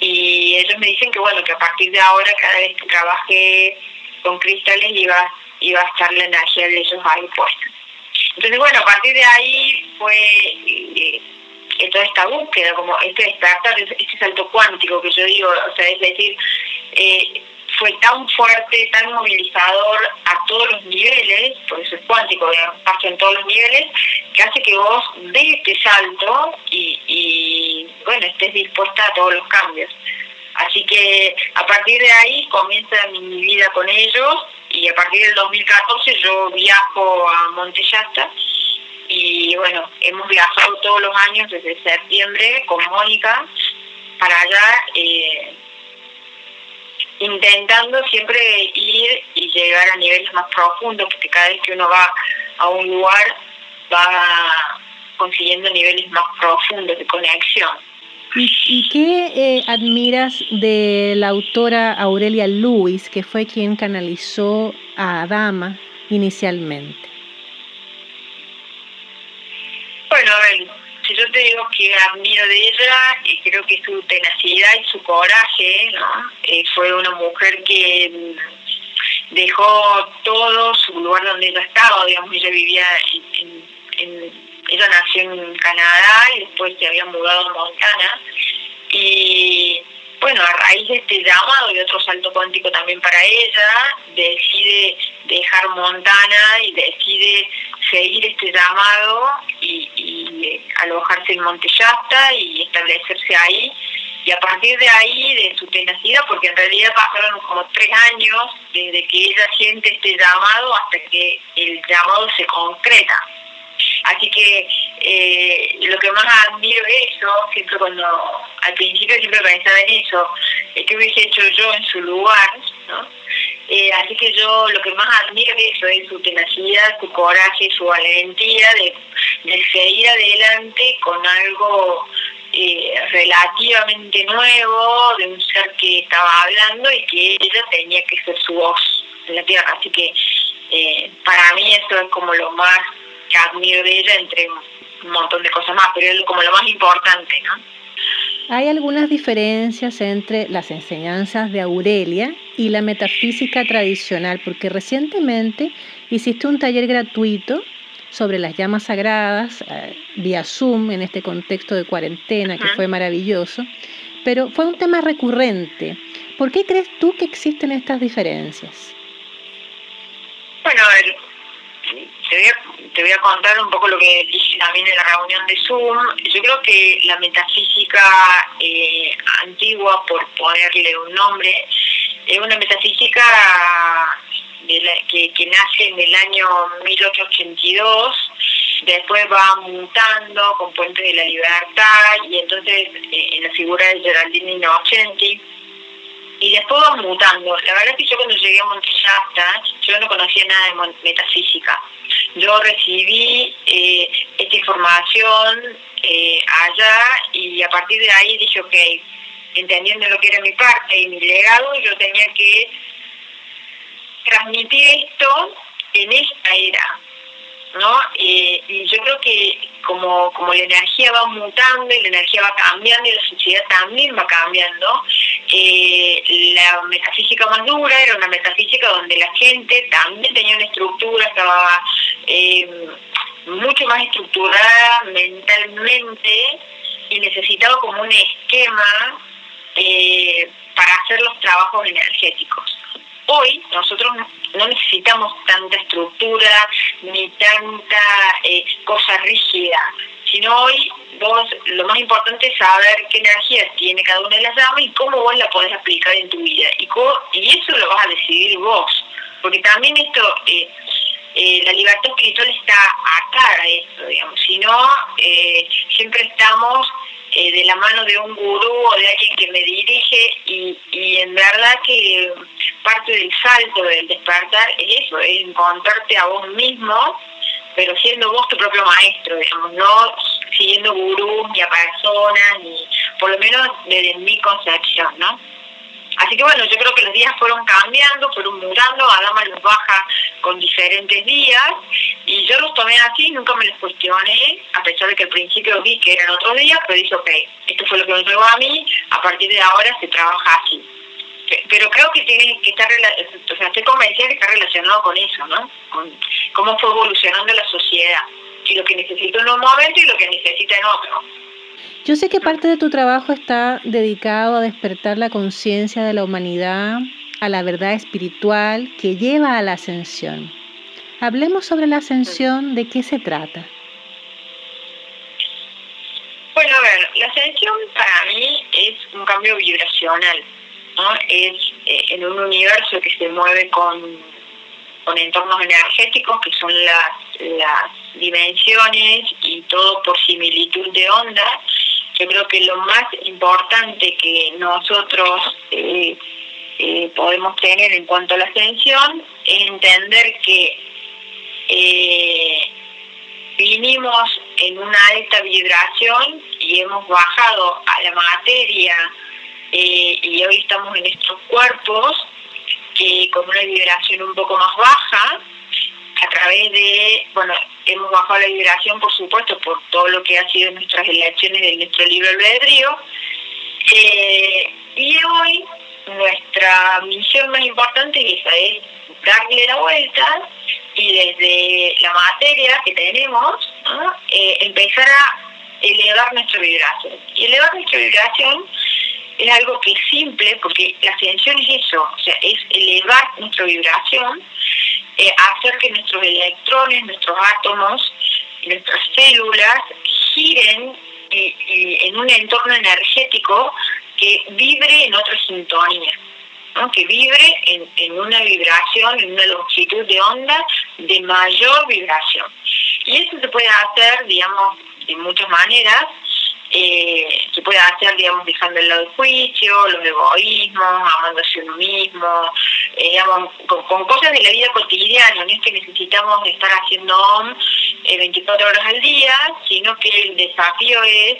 [0.00, 3.78] y ellos me dicen que bueno, que a partir de ahora cada vez que trabaje
[4.24, 7.66] con cristales iba, iba a estar la energía de ellos ahí puesta.
[8.36, 11.22] Entonces, bueno, a partir de ahí fue eh,
[11.90, 16.00] toda esta búsqueda, como este despertar, este salto cuántico que yo digo, o sea, es
[16.00, 16.36] decir,
[16.92, 17.42] eh,
[17.78, 22.50] fue tan fuerte, tan movilizador a todos los niveles, por eso es cuántico,
[22.84, 23.86] pasa en todos los niveles,
[24.32, 29.46] que hace que vos des este salto y, y bueno, estés dispuesta a todos los
[29.48, 29.90] cambios.
[30.54, 35.34] Así que a partir de ahí comienza mi, vida con ellos y a partir del
[35.34, 38.30] 2014 yo viajo a Montellasta
[39.08, 43.46] y bueno, hemos viajado todos los años desde septiembre con Mónica
[44.18, 45.54] para allá, eh,
[47.18, 52.12] intentando siempre ir y llegar a niveles más profundos, porque cada vez que uno va
[52.58, 53.36] a un lugar
[53.92, 54.80] va
[55.16, 57.78] consiguiendo niveles más profundos de conexión.
[58.36, 65.78] ¿Y, qué eh, admiras de la autora Aurelia Lewis, que fue quien canalizó a Adama
[66.10, 67.08] inicialmente?
[70.10, 70.68] Bueno, a ver,
[71.06, 75.00] si yo te digo que admiro de ella, y creo que su tenacidad y su
[75.04, 76.30] coraje, ¿no?
[76.42, 82.50] Eh, fue una mujer que mm, dejó todo su lugar donde ella estaba, digamos, ella
[82.50, 82.86] vivía
[83.98, 88.20] en ella nació en Canadá y después se había mudado a Montana.
[88.90, 89.82] Y
[90.20, 95.68] bueno, a raíz de este llamado y otro salto cuántico también para ella, decide dejar
[95.70, 97.48] Montana y decide
[97.90, 103.72] seguir este llamado y, alojarse en Montellasta y establecerse ahí.
[104.24, 108.46] Y a partir de ahí, de su tenacidad, porque en realidad pasaron como tres años
[108.72, 113.22] desde que ella siente este llamado hasta que el llamado se concreta.
[114.04, 114.68] Así que
[115.00, 118.04] eh, lo que más admiro es eso, siempre cuando
[118.62, 120.26] al principio siempre pensaba en eso,
[120.74, 122.50] es que hubiese hecho yo en su lugar,
[122.88, 123.08] ¿no?
[123.68, 127.68] Eh, así que yo lo que más admiro es eso, es su tenacidad, su coraje,
[127.70, 128.94] su valentía de,
[129.72, 132.06] seguir adelante con algo
[132.52, 138.38] eh, relativamente nuevo, de un ser que estaba hablando y que ella tenía que ser
[138.42, 139.74] su voz en la tierra.
[139.78, 140.12] Así que
[141.24, 142.80] para mí eso es como lo más
[143.28, 144.48] que admiro de ella entre
[145.04, 147.74] un montón de cosas más, pero es como lo más importante, ¿no?
[148.48, 155.72] Hay algunas diferencias entre las enseñanzas de Aurelia y la metafísica tradicional, porque recientemente
[156.10, 157.62] hiciste un taller gratuito
[158.10, 163.64] sobre las llamas sagradas eh, vía Zoom en este contexto de cuarentena que fue maravilloso,
[164.24, 165.96] pero fue un tema recurrente.
[166.36, 168.94] ¿Por qué crees tú que existen estas diferencias?
[170.62, 171.16] Bueno, a ver,
[172.28, 175.04] te voy a te voy a contar un poco lo que dije también en la
[175.04, 175.98] reunión de Zoom.
[176.32, 178.02] Yo creo que la metafísica
[178.60, 181.66] eh, antigua, por ponerle un nombre,
[182.26, 183.22] es una metafísica
[185.08, 186.48] que, que nace en el año
[186.84, 188.30] 1882
[188.86, 194.00] después va mutando con Puentes de la Libertad y entonces eh, en la figura de
[194.00, 195.40] Geraldine Innocenti
[196.44, 197.56] y después va mutando.
[197.56, 201.82] La verdad es que yo cuando llegué a Montellasta, yo no conocía nada de metafísica.
[202.34, 208.74] Yo recibí eh, esta información eh, allá y a partir de ahí dije, ok,
[209.54, 212.70] entendiendo lo que era mi parte y mi legado, yo tenía que
[214.26, 215.54] transmitir esto
[215.94, 217.00] en esta era,
[217.78, 218.00] ¿no?
[218.18, 222.54] Eh, y yo creo que como, como la energía va mutando y la energía va
[222.56, 225.02] cambiando y la sociedad también va cambiando,
[225.48, 226.22] eh,
[226.54, 231.82] la metafísica más dura era una metafísica donde la gente también tenía una estructura, estaba
[232.26, 232.88] eh,
[233.46, 236.58] mucho más estructurada mentalmente
[237.10, 239.18] y necesitaba como un esquema
[240.74, 242.83] para hacer los trabajos energéticos.
[243.26, 244.12] Hoy nosotros
[244.54, 246.68] no necesitamos tanta estructura
[247.02, 247.96] ni tanta
[248.42, 249.80] eh, cosa rígida,
[250.30, 254.56] sino hoy vos lo más importante es saber qué energía tiene cada una de las
[254.56, 256.68] llamas y cómo vos la podés aplicar en tu vida.
[256.78, 256.88] Y,
[257.32, 259.04] y eso lo vas a decidir vos,
[259.42, 260.34] porque también esto...
[260.46, 260.68] Eh,
[261.36, 266.86] eh, la libertad espiritual está acá a esto, digamos, si no, eh, siempre estamos
[267.32, 271.16] eh, de la mano de un gurú o de alguien que me dirige y, y
[271.16, 272.32] en verdad que
[272.84, 277.18] parte del salto del despertar es eso, es encontrarte a vos mismo,
[277.74, 280.14] pero siendo vos tu propio maestro, digamos, no
[280.56, 285.40] siguiendo gurús ni a personas, ni por lo menos desde mi concepción, ¿no?
[286.16, 290.06] Así que bueno, yo creo que los días fueron cambiando, fueron mudando, Adama los baja
[290.42, 291.72] con diferentes días
[292.26, 295.82] y yo los tomé así, nunca me los cuestioné, a pesar de que al principio
[295.82, 297.30] vi que eran otros días, pero dije, ok,
[297.66, 300.80] esto fue lo que me llegó a mí, a partir de ahora se trabaja así.
[301.68, 305.46] Pero creo que tiene que estar, o sea, estoy convencida que está relacionado con eso,
[305.46, 305.70] ¿no?
[305.90, 306.12] Con
[306.52, 308.22] cómo fue evolucionando la sociedad
[308.64, 311.22] y lo que necesita en un momento y lo que necesita en otro.
[312.04, 316.24] Yo sé que parte de tu trabajo está dedicado a despertar la conciencia de la
[316.24, 316.98] humanidad
[317.40, 320.52] a la verdad espiritual que lleva a la ascensión.
[321.20, 323.66] Hablemos sobre la ascensión, ¿de qué se trata?
[326.54, 330.44] Bueno, a ver, la ascensión para mí es un cambio vibracional,
[330.96, 331.14] ¿no?
[331.28, 334.22] Es eh, en un universo que se mueve con,
[335.04, 341.60] con entornos energéticos que son las, las dimensiones y todo por similitud de ondas
[342.18, 346.16] yo creo que lo más importante que nosotros eh,
[346.78, 350.78] eh, podemos tener en cuanto a la ascensión es entender que
[351.68, 352.70] eh,
[353.58, 358.94] vinimos en una alta vibración y hemos bajado a la materia
[359.76, 362.26] y hoy estamos en estos cuerpos
[363.32, 365.40] con una vibración un poco más baja
[366.22, 367.52] a través de, bueno,
[367.86, 371.76] hemos bajado la vibración, por supuesto, por todo lo que ha sido nuestras elecciones de
[371.76, 372.96] nuestro libro albedrío.
[373.92, 375.64] Eh, y hoy
[376.06, 378.82] nuestra misión más importante es
[379.24, 380.48] darle la vuelta
[380.94, 383.72] y desde la materia que tenemos
[384.30, 385.38] eh, empezar a
[385.82, 387.18] elevar nuestra vibración.
[387.34, 388.66] Y elevar nuestra vibración
[389.38, 393.64] es algo que es simple porque la ascensión es eso, o sea, es elevar nuestra
[393.64, 394.42] vibración
[395.16, 398.12] eh, hacer que nuestros electrones, nuestros átomos,
[398.66, 399.78] nuestras células
[400.34, 400.96] giren
[401.30, 403.72] eh, eh, en un entorno energético
[404.16, 406.18] que vibre en otra sintonía,
[406.92, 410.66] que vibre en, en una vibración, en una longitud de onda
[410.98, 412.50] de mayor vibración.
[413.04, 416.06] Y eso se puede hacer, digamos, de muchas maneras,
[416.76, 422.50] eh, se puede hacer, digamos, dejando el lado del juicio, los egoísmos, amándose uno mismo,
[422.96, 427.54] eh, digamos, con, cosas de la vida cotidiana, no es que necesitamos estar haciendo OM
[428.04, 429.36] 24 eh, horas al día,
[429.68, 431.36] sino que el desafío es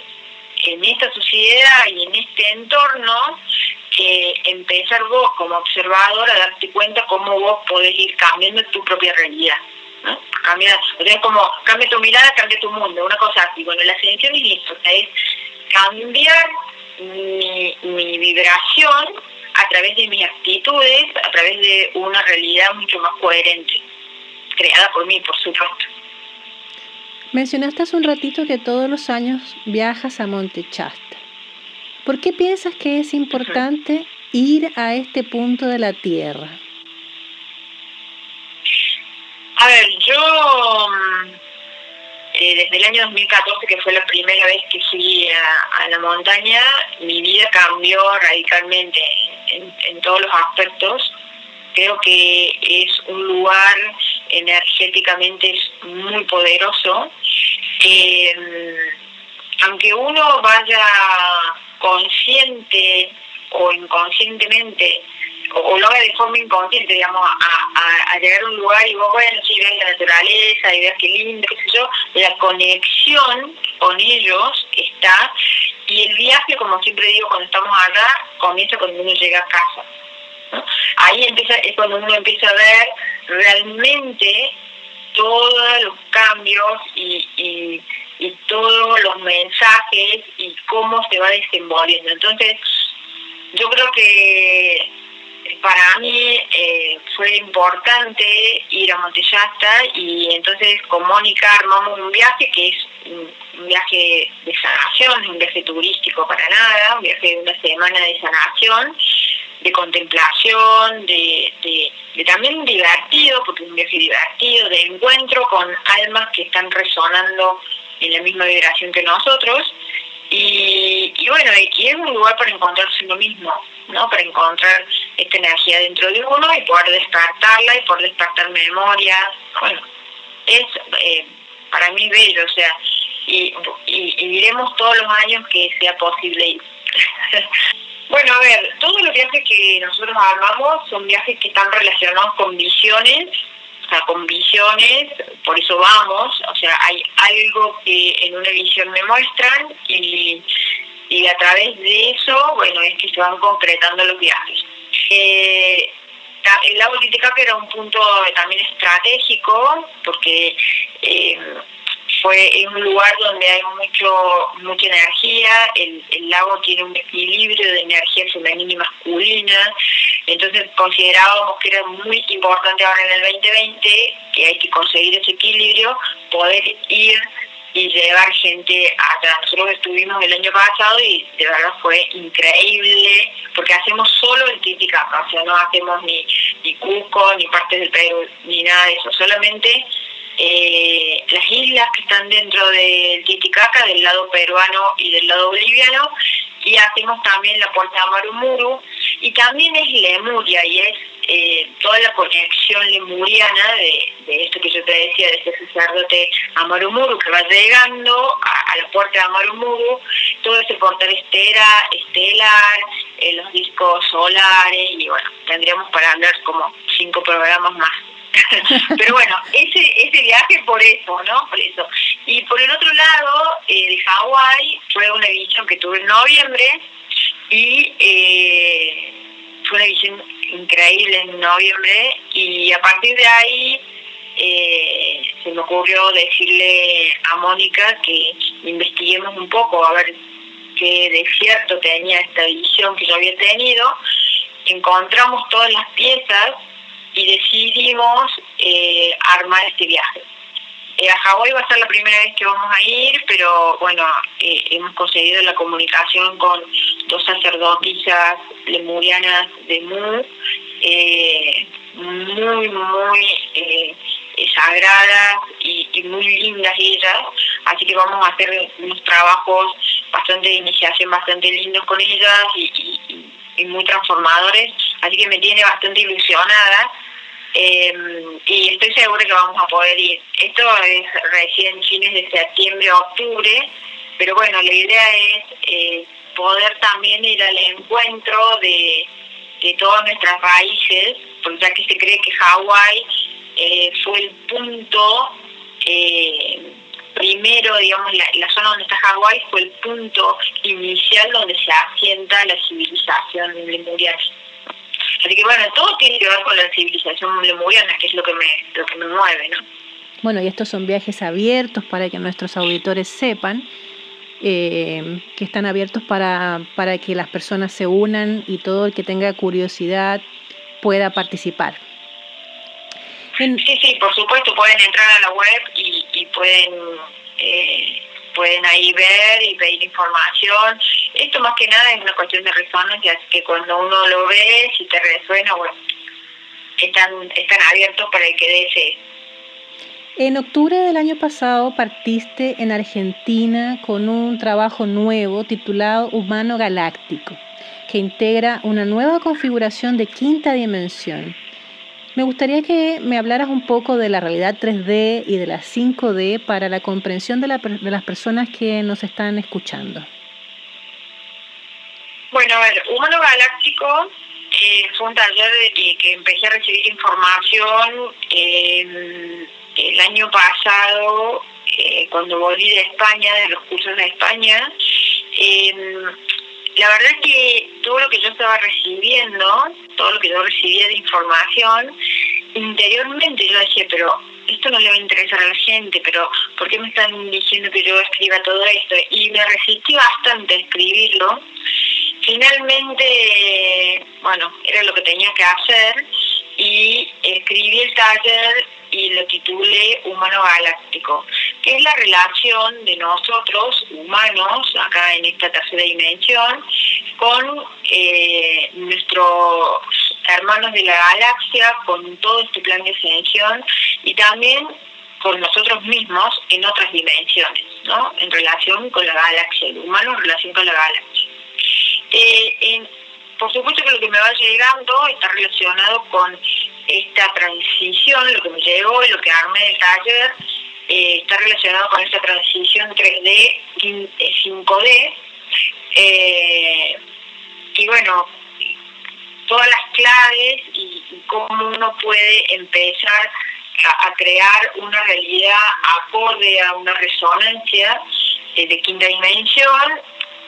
[0.67, 3.39] en esta sociedad y en este entorno,
[3.99, 9.13] eh, empezar vos como observador a darte cuenta cómo vos podés ir cambiando tu propia
[9.15, 9.57] realidad.
[10.05, 10.21] ¿No?
[10.43, 13.65] Cambia, o como cambia tu mirada, cambia tu mundo, una cosa así.
[13.65, 15.09] Bueno, la ascensión es eso, es
[15.73, 16.51] cambiar
[17.01, 19.17] mi, mi vibración
[19.55, 23.81] a través de mis actitudes, a través de una realidad mucho más coherente,
[24.57, 25.87] creada por mí, por supuesto.
[27.33, 31.17] Mencionaste hace un ratito que todos los años viajas a Monte Chasta.
[32.05, 36.61] ¿Por qué piensas que es importante ir a este punto de la Tierra?
[39.65, 41.35] A ver, yo mm,
[42.35, 46.63] eh, desde el año 2014, que fue la primera vez que fui a, la montaña,
[47.01, 49.01] mi vida cambió radicalmente
[49.53, 51.11] en, todos los aspectos.
[51.73, 53.77] Creo que es un lugar
[54.29, 57.11] energéticamente muy poderoso.
[57.81, 58.37] Eh,
[59.63, 60.87] aunque uno vaya
[61.79, 63.11] consciente
[63.49, 65.03] o inconscientemente
[65.53, 69.41] o, lo haga de forma inconsciente, digamos, a, llegar a un lugar y vos, bueno,
[69.47, 74.67] si ves la naturaleza y ves qué lindo, qué sé yo, la conexión con ellos
[74.77, 75.33] está
[75.87, 80.65] y el viaje, como siempre digo, cuando estamos acá, comienza cuando uno llega a casa.
[80.97, 82.89] Ahí empieza, es cuando uno empieza a ver
[83.27, 84.53] realmente
[85.15, 87.83] todos los cambios y,
[88.19, 92.11] y todos los mensajes y cómo se va desenvolviendo.
[92.11, 92.57] Entonces,
[93.55, 94.64] yo creo que
[95.65, 102.51] para mí eh, fue importante ir a Montellasta y entonces con Mónica armamos un viaje
[102.53, 107.61] que es un viaje de sanación, un viaje turístico para nada, un viaje de una
[107.63, 108.95] semana de sanación,
[109.63, 116.29] de contemplación, de, de, también divertido, porque es un viaje divertido, de encuentro con almas
[116.35, 117.59] que están resonando
[118.01, 119.75] en la misma vibración que nosotros.
[120.29, 123.51] Y, y bueno, y es un lugar para encontrarse uno mismo,
[123.89, 124.09] ¿no?
[124.09, 129.29] Para encontrar esta energía dentro de uno y poder despertarla y poder despertar memorias.
[129.61, 129.81] Bueno,
[130.47, 130.65] es
[131.01, 131.27] eh,
[131.71, 132.71] para mí bello, o sea,
[133.27, 133.55] y,
[133.87, 136.63] y, diremos todos los años que sea posible ir.
[138.09, 142.57] bueno, a ver, todos los viajes que nosotros armamos son viajes que están relacionados con
[142.57, 143.29] visiones,
[143.85, 145.13] o sea, con visiones,
[145.45, 150.43] por eso vamos, o sea, hay algo que en una visión me muestran y,
[151.15, 154.65] y a través de eso, bueno, es que se van concretando los viajes.
[155.11, 155.93] Eh,
[156.65, 158.01] el lago Titicaca era un punto
[158.35, 160.57] también estratégico porque
[161.03, 161.39] eh,
[162.21, 167.81] fue un lugar donde hay mucho mucha energía, el, el, lago tiene un equilibrio de
[167.81, 169.75] energía femenina y masculina,
[170.27, 175.31] entonces considerábamos que era muy importante ahora en el 2020, que hay que conseguir ese
[175.31, 175.97] equilibrio,
[176.31, 177.21] poder ir
[177.75, 179.37] y llevar gente atrás.
[179.43, 185.25] Nosotros estuvimos el año pasado y de verdad fue increíble, porque hacemos solo el Titicaca,
[185.27, 186.27] o sea, no hacemos ni,
[186.63, 189.85] ni Cusco, ni partes del Perú, ni nada de eso, solamente
[190.39, 196.11] eh, las islas que están dentro del Titicaca, del lado peruano y del lado boliviano,
[196.65, 198.81] y hacemos también la puerta de Amarumuru,
[199.21, 203.75] y también es Lemuria, y es eh, toda la conexión lemuriana
[204.27, 208.91] de, esto que yo te decía, de ese sacerdote Amarumuru que va llegando a, la
[208.91, 210.01] puerta de Amarumuru,
[210.43, 212.79] todo ese portal estera, estelar,
[213.19, 217.91] eh, los discos solares, y bueno, tendríamos para hablar como cinco programas más.
[218.99, 221.49] Pero bueno, ese, ese viaje por eso, ¿no?
[221.49, 221.89] Por eso.
[222.27, 226.65] Y por el otro lado, eh, de Hawái, fue una edición que tuve en noviembre
[227.51, 229.13] y eh,
[229.69, 233.81] fue una visión increíble en noviembre y a partir de ahí
[234.37, 238.33] eh, se me ocurrió decirle a Mónica que
[238.65, 240.15] investiguemos un poco a ver
[240.77, 243.97] qué de cierto tenía esta visión que yo había tenido.
[244.67, 246.53] Encontramos todas las piezas
[247.15, 250.23] y decidimos eh, armar este viaje.
[251.05, 254.07] Eh, a Hawái va a ser la primera vez que vamos a ir, pero bueno,
[254.41, 256.63] eh, hemos conseguido la comunicación con
[257.09, 260.23] dos sacerdotisas lemurianas de Mu,
[261.95, 263.97] muy, muy
[264.55, 267.19] sagradas y, muy lindas ellas,
[267.67, 269.77] así que vamos a hacer unos trabajos
[270.11, 276.01] bastante de iniciación, bastante lindos con ellas y muy transformadores, así que me tiene bastante
[276.01, 276.91] ilusionada
[277.57, 280.21] Em, y estoy segura que vamos a poder ir.
[280.41, 283.71] Esto es recién fines de septiembre, octubre,
[284.19, 289.07] pero bueno, la idea es eh, poder también ir al encuentro de,
[289.79, 293.07] todas nuestras raíces, porque ya que se cree que Hawái
[293.57, 295.31] eh, fue el punto
[295.87, 296.61] eh,
[297.15, 302.45] primero, digamos, la, la, zona donde está Hawái fue el punto inicial donde se asienta
[302.45, 304.19] la civilización lemuriana.
[305.25, 308.35] Así que bueno, todo tiene que ver con la civilización lemuriana, que es lo que
[308.35, 309.59] me, lo que me mueve, ¿no?
[310.23, 313.63] Bueno, y estos son viajes abiertos para que nuestros auditores sepan
[314.43, 319.03] eh, que están abiertos para, para que las personas se unan y todo el que
[319.03, 320.21] tenga curiosidad
[320.83, 321.75] pueda participar.
[323.39, 326.73] Sí, sí, por supuesto, pueden entrar a la web y, y pueden
[327.39, 328.04] eh,
[328.35, 330.81] pueden ahí ver y pedir información.
[331.15, 334.85] Esto más que nada es una cuestión de resonancia, que cuando uno lo ve, si
[334.87, 335.75] te resuena, bueno,
[336.79, 338.99] están, están abiertos para el que desee.
[340.17, 347.37] En octubre del año pasado partiste en Argentina con un trabajo nuevo titulado Humano Galáctico,
[347.91, 351.35] que integra una nueva configuración de quinta dimensión
[352.15, 356.45] me gustaría que me hablaras un poco de la realidad 3D y de la 5D
[356.45, 360.05] para la comprensión de, de las personas que nos están escuchando.
[362.31, 364.11] Bueno, a ver, Humano Galáctico
[364.51, 371.43] eh, fue un taller que empecé a recibir información el año pasado,
[371.79, 374.73] eh, cuando volví de España, de los cursos de España.
[376.77, 379.47] La verdad es que todo lo que yo estaba recibiendo,
[379.97, 381.97] todo lo que yo recibía de información,
[382.55, 384.19] interiormente yo decía, pero
[384.49, 387.71] esto no le va a interesar a la gente, pero ¿por qué me están diciendo
[387.71, 388.97] que yo escriba todo esto?
[389.11, 391.41] Y me resistí bastante a escribirlo.
[392.23, 396.07] Finalmente, bueno, era lo que tenía que hacer
[396.57, 401.27] y escribí el taller y lo titulé Humano Galáctico,
[401.63, 406.65] que es la relación de nosotros, humanos, acá en esta tercera dimensión,
[407.17, 409.81] con eh, nuestros
[410.29, 413.65] hermanos de la galaxia, con todo este plan de ascensión
[414.05, 414.69] y también
[415.23, 418.13] con nosotros mismos en otras dimensiones, ¿no?
[418.19, 421.29] En relación con la galaxia, el humano en relación con la galaxia.
[422.13, 422.87] Eh,
[423.39, 426.39] por supuesto que lo que me va llegando está relacionado con
[426.87, 430.35] esta transición, lo que me llegó y lo que armé del taller,
[430.89, 435.15] eh, está relacionado con esta transición 3D, 5D.
[435.97, 436.97] Eh,
[437.77, 438.27] y bueno,
[439.47, 443.31] todas las claves y, cómo uno puede empezar
[444.01, 445.59] a, crear una realidad
[446.01, 448.01] acorde a una resonancia
[448.57, 450.01] eh, de quinta dimensión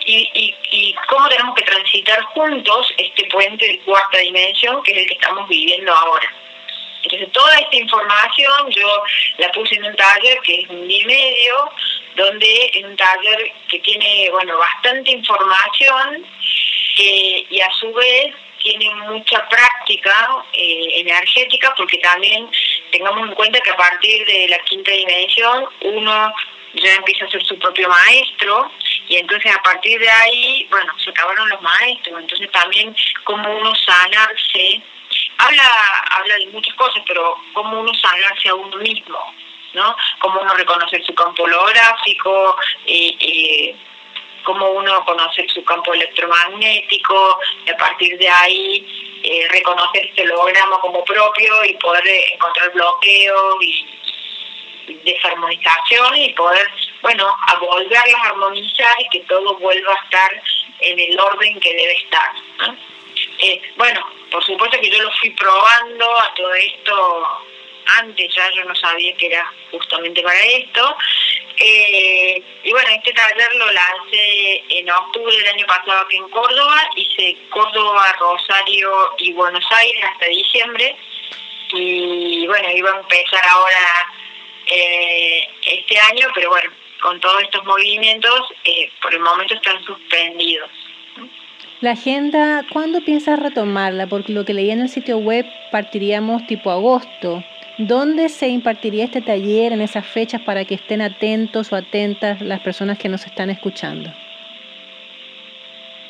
[0.07, 5.07] y, y, cómo tenemos que transitar juntos este puente de cuarta dimensión que es el
[5.07, 6.33] que estamos viviendo ahora.
[7.03, 9.03] Entonces toda esta información yo
[9.39, 11.71] la puse en un taller que es un día y medio,
[12.17, 16.27] donde es un taller que tiene bueno bastante información
[16.99, 18.35] y a su vez
[18.67, 22.49] tiene mucha práctica eh, energética porque también
[22.91, 26.35] tengamos en cuenta que a partir de la quinta dimensión uno
[26.83, 28.70] ya empieza a ser su propio maestro.
[29.09, 33.72] Y entonces a partir de ahí, bueno, se acabaron los maestros, entonces también como uno
[33.74, 34.83] sanarse,
[35.39, 35.62] habla,
[36.11, 39.18] habla de muchas cosas, pero como uno sanarse a uno mismo,
[39.74, 39.97] ¿no?
[40.18, 43.77] Cómo uno reconocer su campo holográfico, y eh,
[44.43, 50.81] cómo uno conocer su campo electromagnético, y a partir de ahí eh, reconocer ese holograma
[50.81, 53.87] como propio y poder encontrar bloqueos y
[55.05, 56.68] desarmonización y poder,
[57.03, 60.43] bueno, a volverlas a armonizar y que todo vuelva a estar
[60.80, 62.30] en el orden que debe estar.
[63.39, 67.26] Eh, bueno, por supuesto que yo lo fui probando a todo esto
[67.99, 70.97] antes, ya yo no sabía que era justamente para esto.
[71.59, 76.91] Eh, y bueno, este taller lo lancé en octubre del año pasado aquí en Córdoba,
[76.97, 80.97] hice Córdoba, Rosario y Buenos Aires hasta diciembre.
[81.72, 84.12] Y bueno, iba a empezar ahora
[84.67, 90.71] eh, este año, pero bueno, con todos estos movimientos, eh, por el momento están suspendidos.
[91.81, 94.07] La agenda, ¿cuándo piensas retomarla?
[94.07, 97.45] Porque lo que leí en el sitio web partiríamos tipo agosto.
[97.79, 102.61] ¿Dónde se impartiría este taller en esas fechas para que estén atentos o atentas las
[102.61, 104.11] personas que nos están escuchando?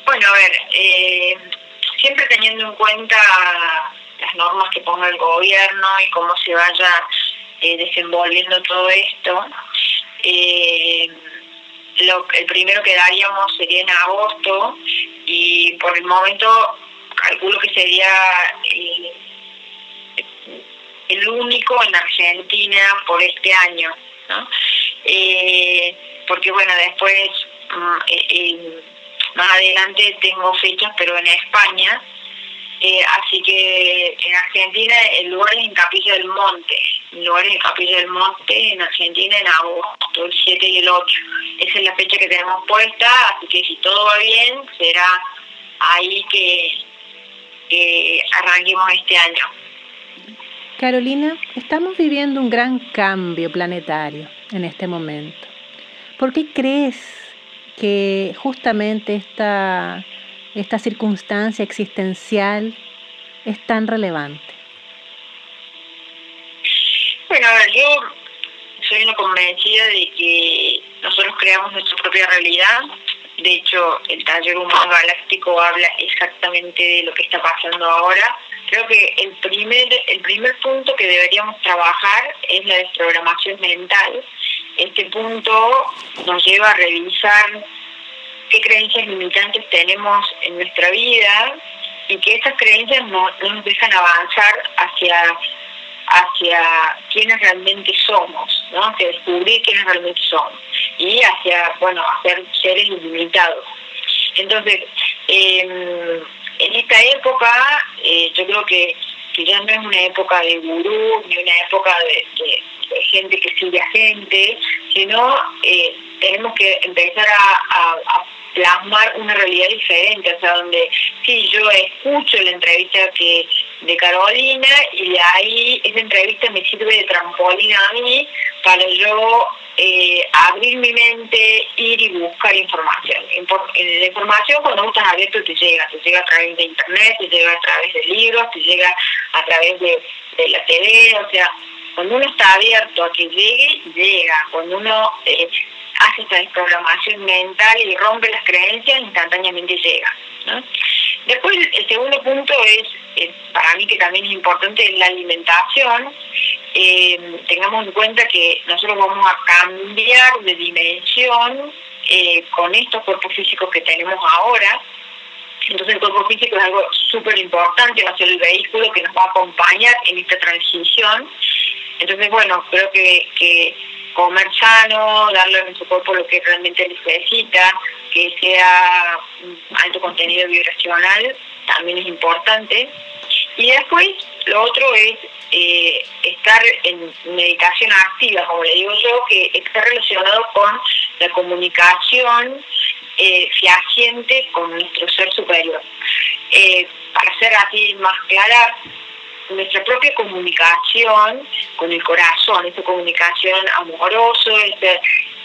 [0.05, 1.35] Bueno, a ver, eh,
[1.97, 3.17] siempre teniendo en cuenta
[4.21, 6.89] las normas que ponga el gobierno y cómo se vaya
[7.61, 9.45] eh, desenvolviendo todo esto.
[10.23, 11.09] Eh,
[11.99, 14.77] lo, el primero que daríamos sería en agosto
[15.25, 16.77] y por el momento
[17.15, 18.13] calculo que sería
[18.71, 19.13] eh,
[21.09, 23.91] el único en Argentina por este año.
[26.27, 27.29] porque bueno, después
[27.69, 32.01] mm, más adelante tengo fechas, pero en España.
[32.79, 36.77] Así que en Argentina el lugar es en Capilla del Monte
[37.11, 41.05] lugares de Capilla del Monte en Argentina en agosto, el 7 y el 8.
[41.59, 45.23] Esa es la fecha que tenemos puesta, así que si todo va bien, será
[45.79, 46.85] ahí que
[48.39, 49.45] arranquemos este año.
[50.79, 55.47] Carolina, estamos viviendo un gran cambio planetario en este momento.
[56.19, 56.95] ¿Por qué crees
[57.77, 60.05] que justamente esta,
[60.59, 62.75] esta circunstancia existencial
[63.45, 64.41] es tan relevante?
[67.29, 68.01] Bueno, yo
[68.87, 72.81] soy una convencida de que nosotros creamos nuestra propia realidad.
[73.37, 78.35] De hecho, el taller humano galáctico habla exactamente de lo que está pasando ahora.
[78.69, 84.25] Creo que el primer, el primer punto que deberíamos trabajar es la desprogramación mental.
[84.77, 85.85] Este punto
[86.25, 87.65] nos lleva a revisar
[88.49, 91.55] qué creencias limitantes tenemos en nuestra vida
[92.07, 95.37] y que estas creencias no nos dejan avanzar hacia
[96.07, 98.81] hacia quienes realmente somos, ¿no?
[98.85, 100.53] hacia descubrir quiénes realmente somos
[100.97, 103.65] y hacia, bueno, hacer seres ilimitados.
[104.35, 104.85] Entonces,
[105.27, 106.23] em,
[106.59, 107.51] en esta época,
[108.03, 108.95] eh, yo creo que,
[109.33, 112.63] que, ya no es una época de gurú, ni una época de,
[113.11, 114.57] gente que sigue a gente,
[114.93, 117.25] sino eh, tenemos que empezar
[117.69, 117.97] a,
[118.53, 120.89] plasmar una realidad diferente, o sea, donde
[121.25, 123.47] si yo escucho la entrevista que
[123.81, 128.27] de Carolina y de ahí esa entrevista me sirve de trampolín a mí
[128.63, 133.23] para yo eh, abrir mi mente, ir y buscar información.
[133.29, 137.51] La información cuando estás abierto te llega, te llega a través de internet, te llega
[137.51, 138.95] a través de libros, te llega
[139.33, 140.01] a través de,
[140.49, 141.51] la TV, o sea,
[141.95, 144.47] cuando uno está abierto a que llegue, llega.
[144.51, 145.47] Cuando uno eh,
[145.99, 150.13] hace esta desprogramación mental y rompe las creencias, instantáneamente llega.
[151.25, 152.83] Después, el segundo punto es,
[153.17, 156.13] eh, para mí que también es importante, la alimentación.
[156.73, 161.71] Eh, tengamos en cuenta que nosotros vamos a cambiar de dimensión
[162.09, 164.81] eh, con estos cuerpos físicos que tenemos ahora.
[165.67, 166.81] Entonces el cuerpo físico es algo
[167.11, 171.29] súper importante, va a ser el vehículo que nos va a acompañar en esta transición.
[171.99, 173.75] Entonces, bueno, creo que
[174.17, 177.71] comer sano, darle a nuestro cuerpo lo que realmente necesita,
[178.11, 179.19] que sea
[179.83, 181.35] alto contenido vibracional,
[181.67, 182.89] también es importante.
[183.57, 184.07] Y después,
[184.47, 185.19] lo otro es
[185.51, 190.79] eh, estar en meditación activa, como le digo yo, que está relacionado con
[191.19, 192.65] la comunicación
[193.17, 195.81] eh, fehaciente con nuestro ser superior.
[196.49, 198.77] Eh, para ser así más clara,
[199.49, 204.51] nuestra propia comunicación con el corazón, esta comunicación amoroso,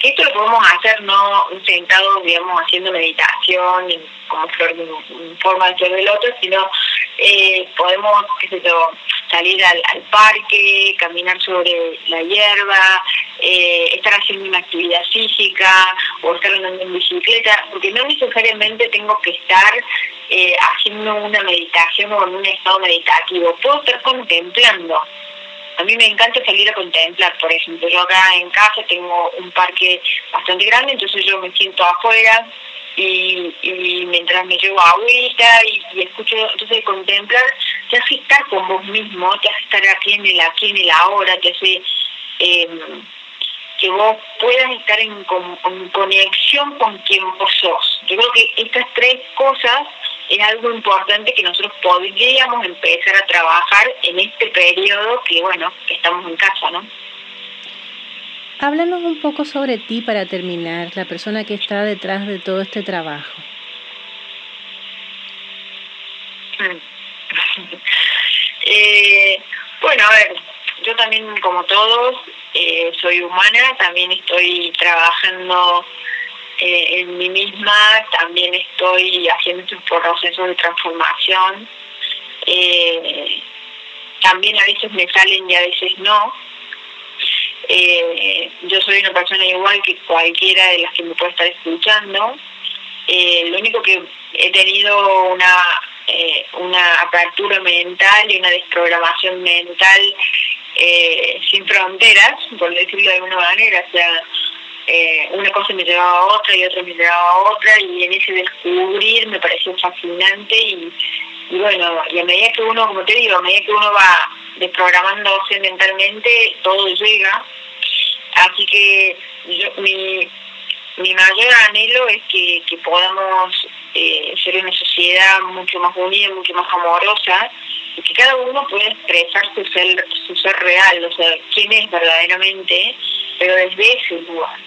[0.03, 3.86] esto lo podemos hacer no sentado, digamos, haciendo meditación
[4.28, 6.70] como flor, en forma de flor del otro, sino
[7.18, 8.90] eh, podemos, qué sé yo,
[9.30, 13.05] salir al, parque, caminar sobre la hierba,
[13.40, 19.18] eh, estar haciendo una actividad física o estar andando en bicicleta, porque no necesariamente tengo
[19.20, 19.74] que estar
[20.30, 25.00] eh, haciendo una meditación o en un estado meditativo, puedo estar contemplando
[25.82, 29.50] a mí me encanta salir a contemplar, por ejemplo, yo acá en casa tengo un
[29.50, 30.00] parque
[30.32, 32.46] bastante grande, entonces yo me siento afuera
[32.96, 37.42] y, mientras me llevo agüita y, escucho, entonces contemplar
[37.90, 40.90] te hace estar con vos mismo, te hace estar aquí en el aquí en el
[40.90, 41.82] ahora, te hace
[42.38, 43.02] em,
[43.78, 45.26] que vos puedas estar en,
[45.64, 48.02] en conexión con quien vos sos.
[48.06, 49.82] Yo creo que estas tres cosas
[50.32, 55.94] es algo importante que nosotros podríamos empezar a trabajar en este periodo que, bueno, que
[55.94, 56.86] estamos en casa, ¿no?
[58.60, 62.82] Háblanos un poco sobre ti para terminar, la persona que está detrás de todo este
[62.82, 63.32] trabajo.
[68.64, 69.38] eh,
[69.80, 70.34] bueno, a ver,
[70.84, 72.16] yo también como todos
[72.54, 75.84] eh, soy humana, también estoy trabajando
[76.64, 81.68] eh, en mí misma, también estoy haciendo estos procesos de transformación.
[82.46, 83.42] Eh,
[84.20, 86.32] también a veces me salen y a veces no.
[87.68, 92.36] Eh, yo soy una persona igual que cualquiera de las que me puede estar escuchando.
[93.08, 94.00] lo único que
[94.34, 95.56] he tenido una,
[96.60, 100.14] una apertura mental y una desprogramación mental
[101.50, 103.84] sin fronteras, por decirlo de alguna manera.
[103.88, 104.22] O sea,
[104.86, 108.12] eh, una cosa me llevaba a otra y otra me llevaba a otra y en
[108.12, 110.92] ese descubrir me pareció fascinante y,
[111.50, 115.60] bueno, y a medida que uno, como te digo, a medida que uno va desprogramándose
[115.60, 117.44] mentalmente, todo llega.
[118.34, 119.16] Así que
[119.78, 120.28] mi,
[120.96, 126.54] mi mayor anhelo es que, que podamos eh, ser una sociedad mucho más unida, mucho
[126.54, 127.50] más amorosa
[127.96, 131.90] y que cada uno pueda expresar su ser, su ser real, o sea, quién es
[131.90, 132.96] verdaderamente,
[133.38, 134.58] pero desde ese lugar.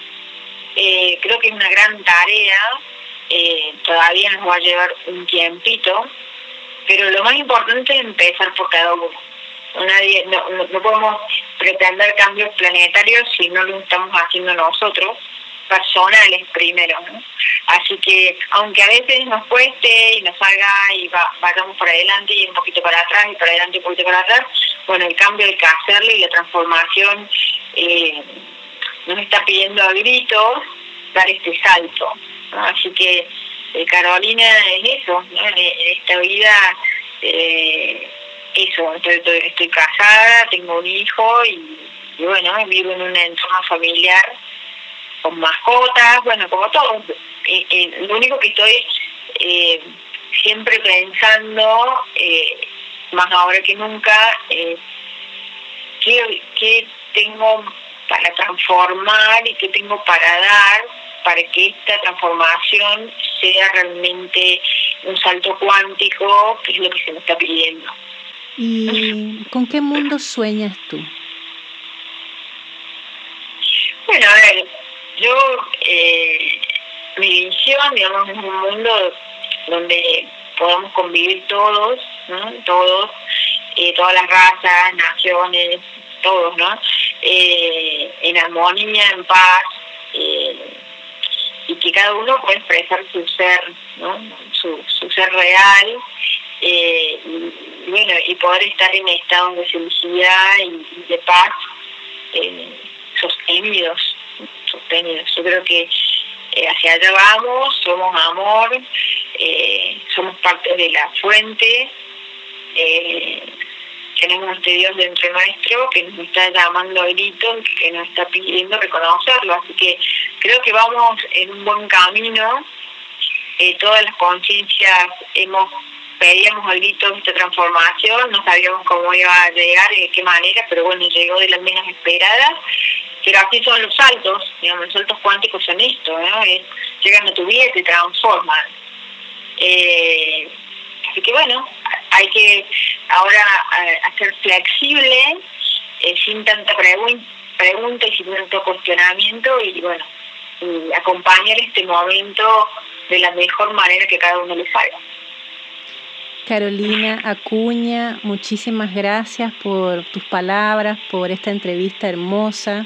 [0.76, 2.60] Eh, creo que es una gran tarea,
[3.30, 6.06] eh, todavía nos va a llevar un tiempito,
[6.88, 9.10] pero lo más importante es empezar por cada uno.
[9.76, 11.22] Nadie, no, no, podemos
[11.58, 15.18] pretender cambios planetarios si no lo estamos haciendo nosotros,
[15.68, 16.98] personales primero.
[17.68, 22.34] Así que, aunque a veces nos cueste y nos haga y va, vayamos para adelante
[22.34, 24.46] y un poquito para atrás y para adelante y un poquito para atrás,
[24.88, 27.30] bueno, el cambio hay que hacerlo y la transformación.
[27.76, 28.24] Eh,
[29.06, 30.62] nos está pidiendo a gritos
[31.14, 32.12] dar este salto.
[32.52, 33.28] Así que
[33.74, 34.44] eh, Carolina
[34.78, 36.78] es eso, en, esta vida,
[37.22, 38.10] eh,
[38.54, 44.34] eso, estoy, estoy, casada, tengo un hijo y, bueno, vivo en un entorno familiar
[45.22, 47.04] con mascotas, bueno, como todo.
[48.08, 48.86] lo único que estoy
[49.40, 49.82] eh,
[50.44, 52.00] siempre pensando,
[53.12, 54.40] más ahora que nunca,
[56.00, 57.66] ¿qué, ¿qué tengo
[58.08, 60.82] para transformar y qué tengo para dar
[61.26, 64.62] para que esta transformación sea realmente
[65.04, 67.92] un salto cuántico, que es lo que se me está pidiendo.
[68.58, 70.98] ¿Y con qué mundo sueñas tú?
[74.06, 74.68] Bueno, a ver,
[75.18, 75.36] yo,
[75.82, 76.62] eh,
[77.18, 79.14] mi visión, digamos, es un mundo
[79.68, 80.28] donde
[80.58, 82.54] podamos convivir todos, ¿no?
[82.66, 83.10] todos,
[83.76, 85.80] eh, todas las razas, naciones,
[86.26, 86.80] todos, ¿no?
[87.22, 89.64] Eh, en armonía, en paz,
[91.68, 93.62] y que cada uno pueda expresar su ser,
[93.98, 94.20] ¿no?
[94.52, 95.98] Su, ser real,
[96.62, 97.20] y,
[97.88, 101.52] bueno, y poder estar en estado de felicidad y, de paz
[103.22, 104.16] sostenidos,
[104.66, 105.36] sostenidos.
[105.36, 105.88] Yo creo que
[106.68, 108.82] hacia allá vamos, somos amor,
[110.16, 111.92] somos parte de la fuente,
[112.76, 113.42] eh,
[114.20, 118.80] tenemos este Dios dentro nuestro que nos está llamando a gritos, que nos está pidiendo
[118.80, 119.56] reconocerlo.
[119.56, 119.98] Así que
[120.40, 122.66] creo que vamos en un buen camino.
[123.60, 125.72] Eh, todas las conciencias hemos
[126.20, 130.66] pedíamos al grito esta transformación, no sabíamos cómo iba a llegar y de qué manera,
[130.70, 132.54] pero bueno, llegó de las menos esperadas.
[133.24, 136.42] Pero así son los saltos, digamos, los saltos cuánticos son esto, ¿no?
[137.02, 138.68] llegan a tu vida y te transforman.
[139.58, 140.48] Eh,
[141.10, 141.68] así que bueno,
[142.12, 142.66] hay que
[143.10, 143.44] ahora
[143.86, 145.38] eh, hacer flexible,
[146.02, 150.06] eh, sin tanta pregunta y sin tanto cuestionamiento y bueno,
[150.96, 152.68] acompañar este momento
[153.10, 154.98] de la mejor manera que cada uno le salga.
[156.48, 162.86] Carolina Acuña, muchísimas gracias por tus palabras, por esta entrevista hermosa.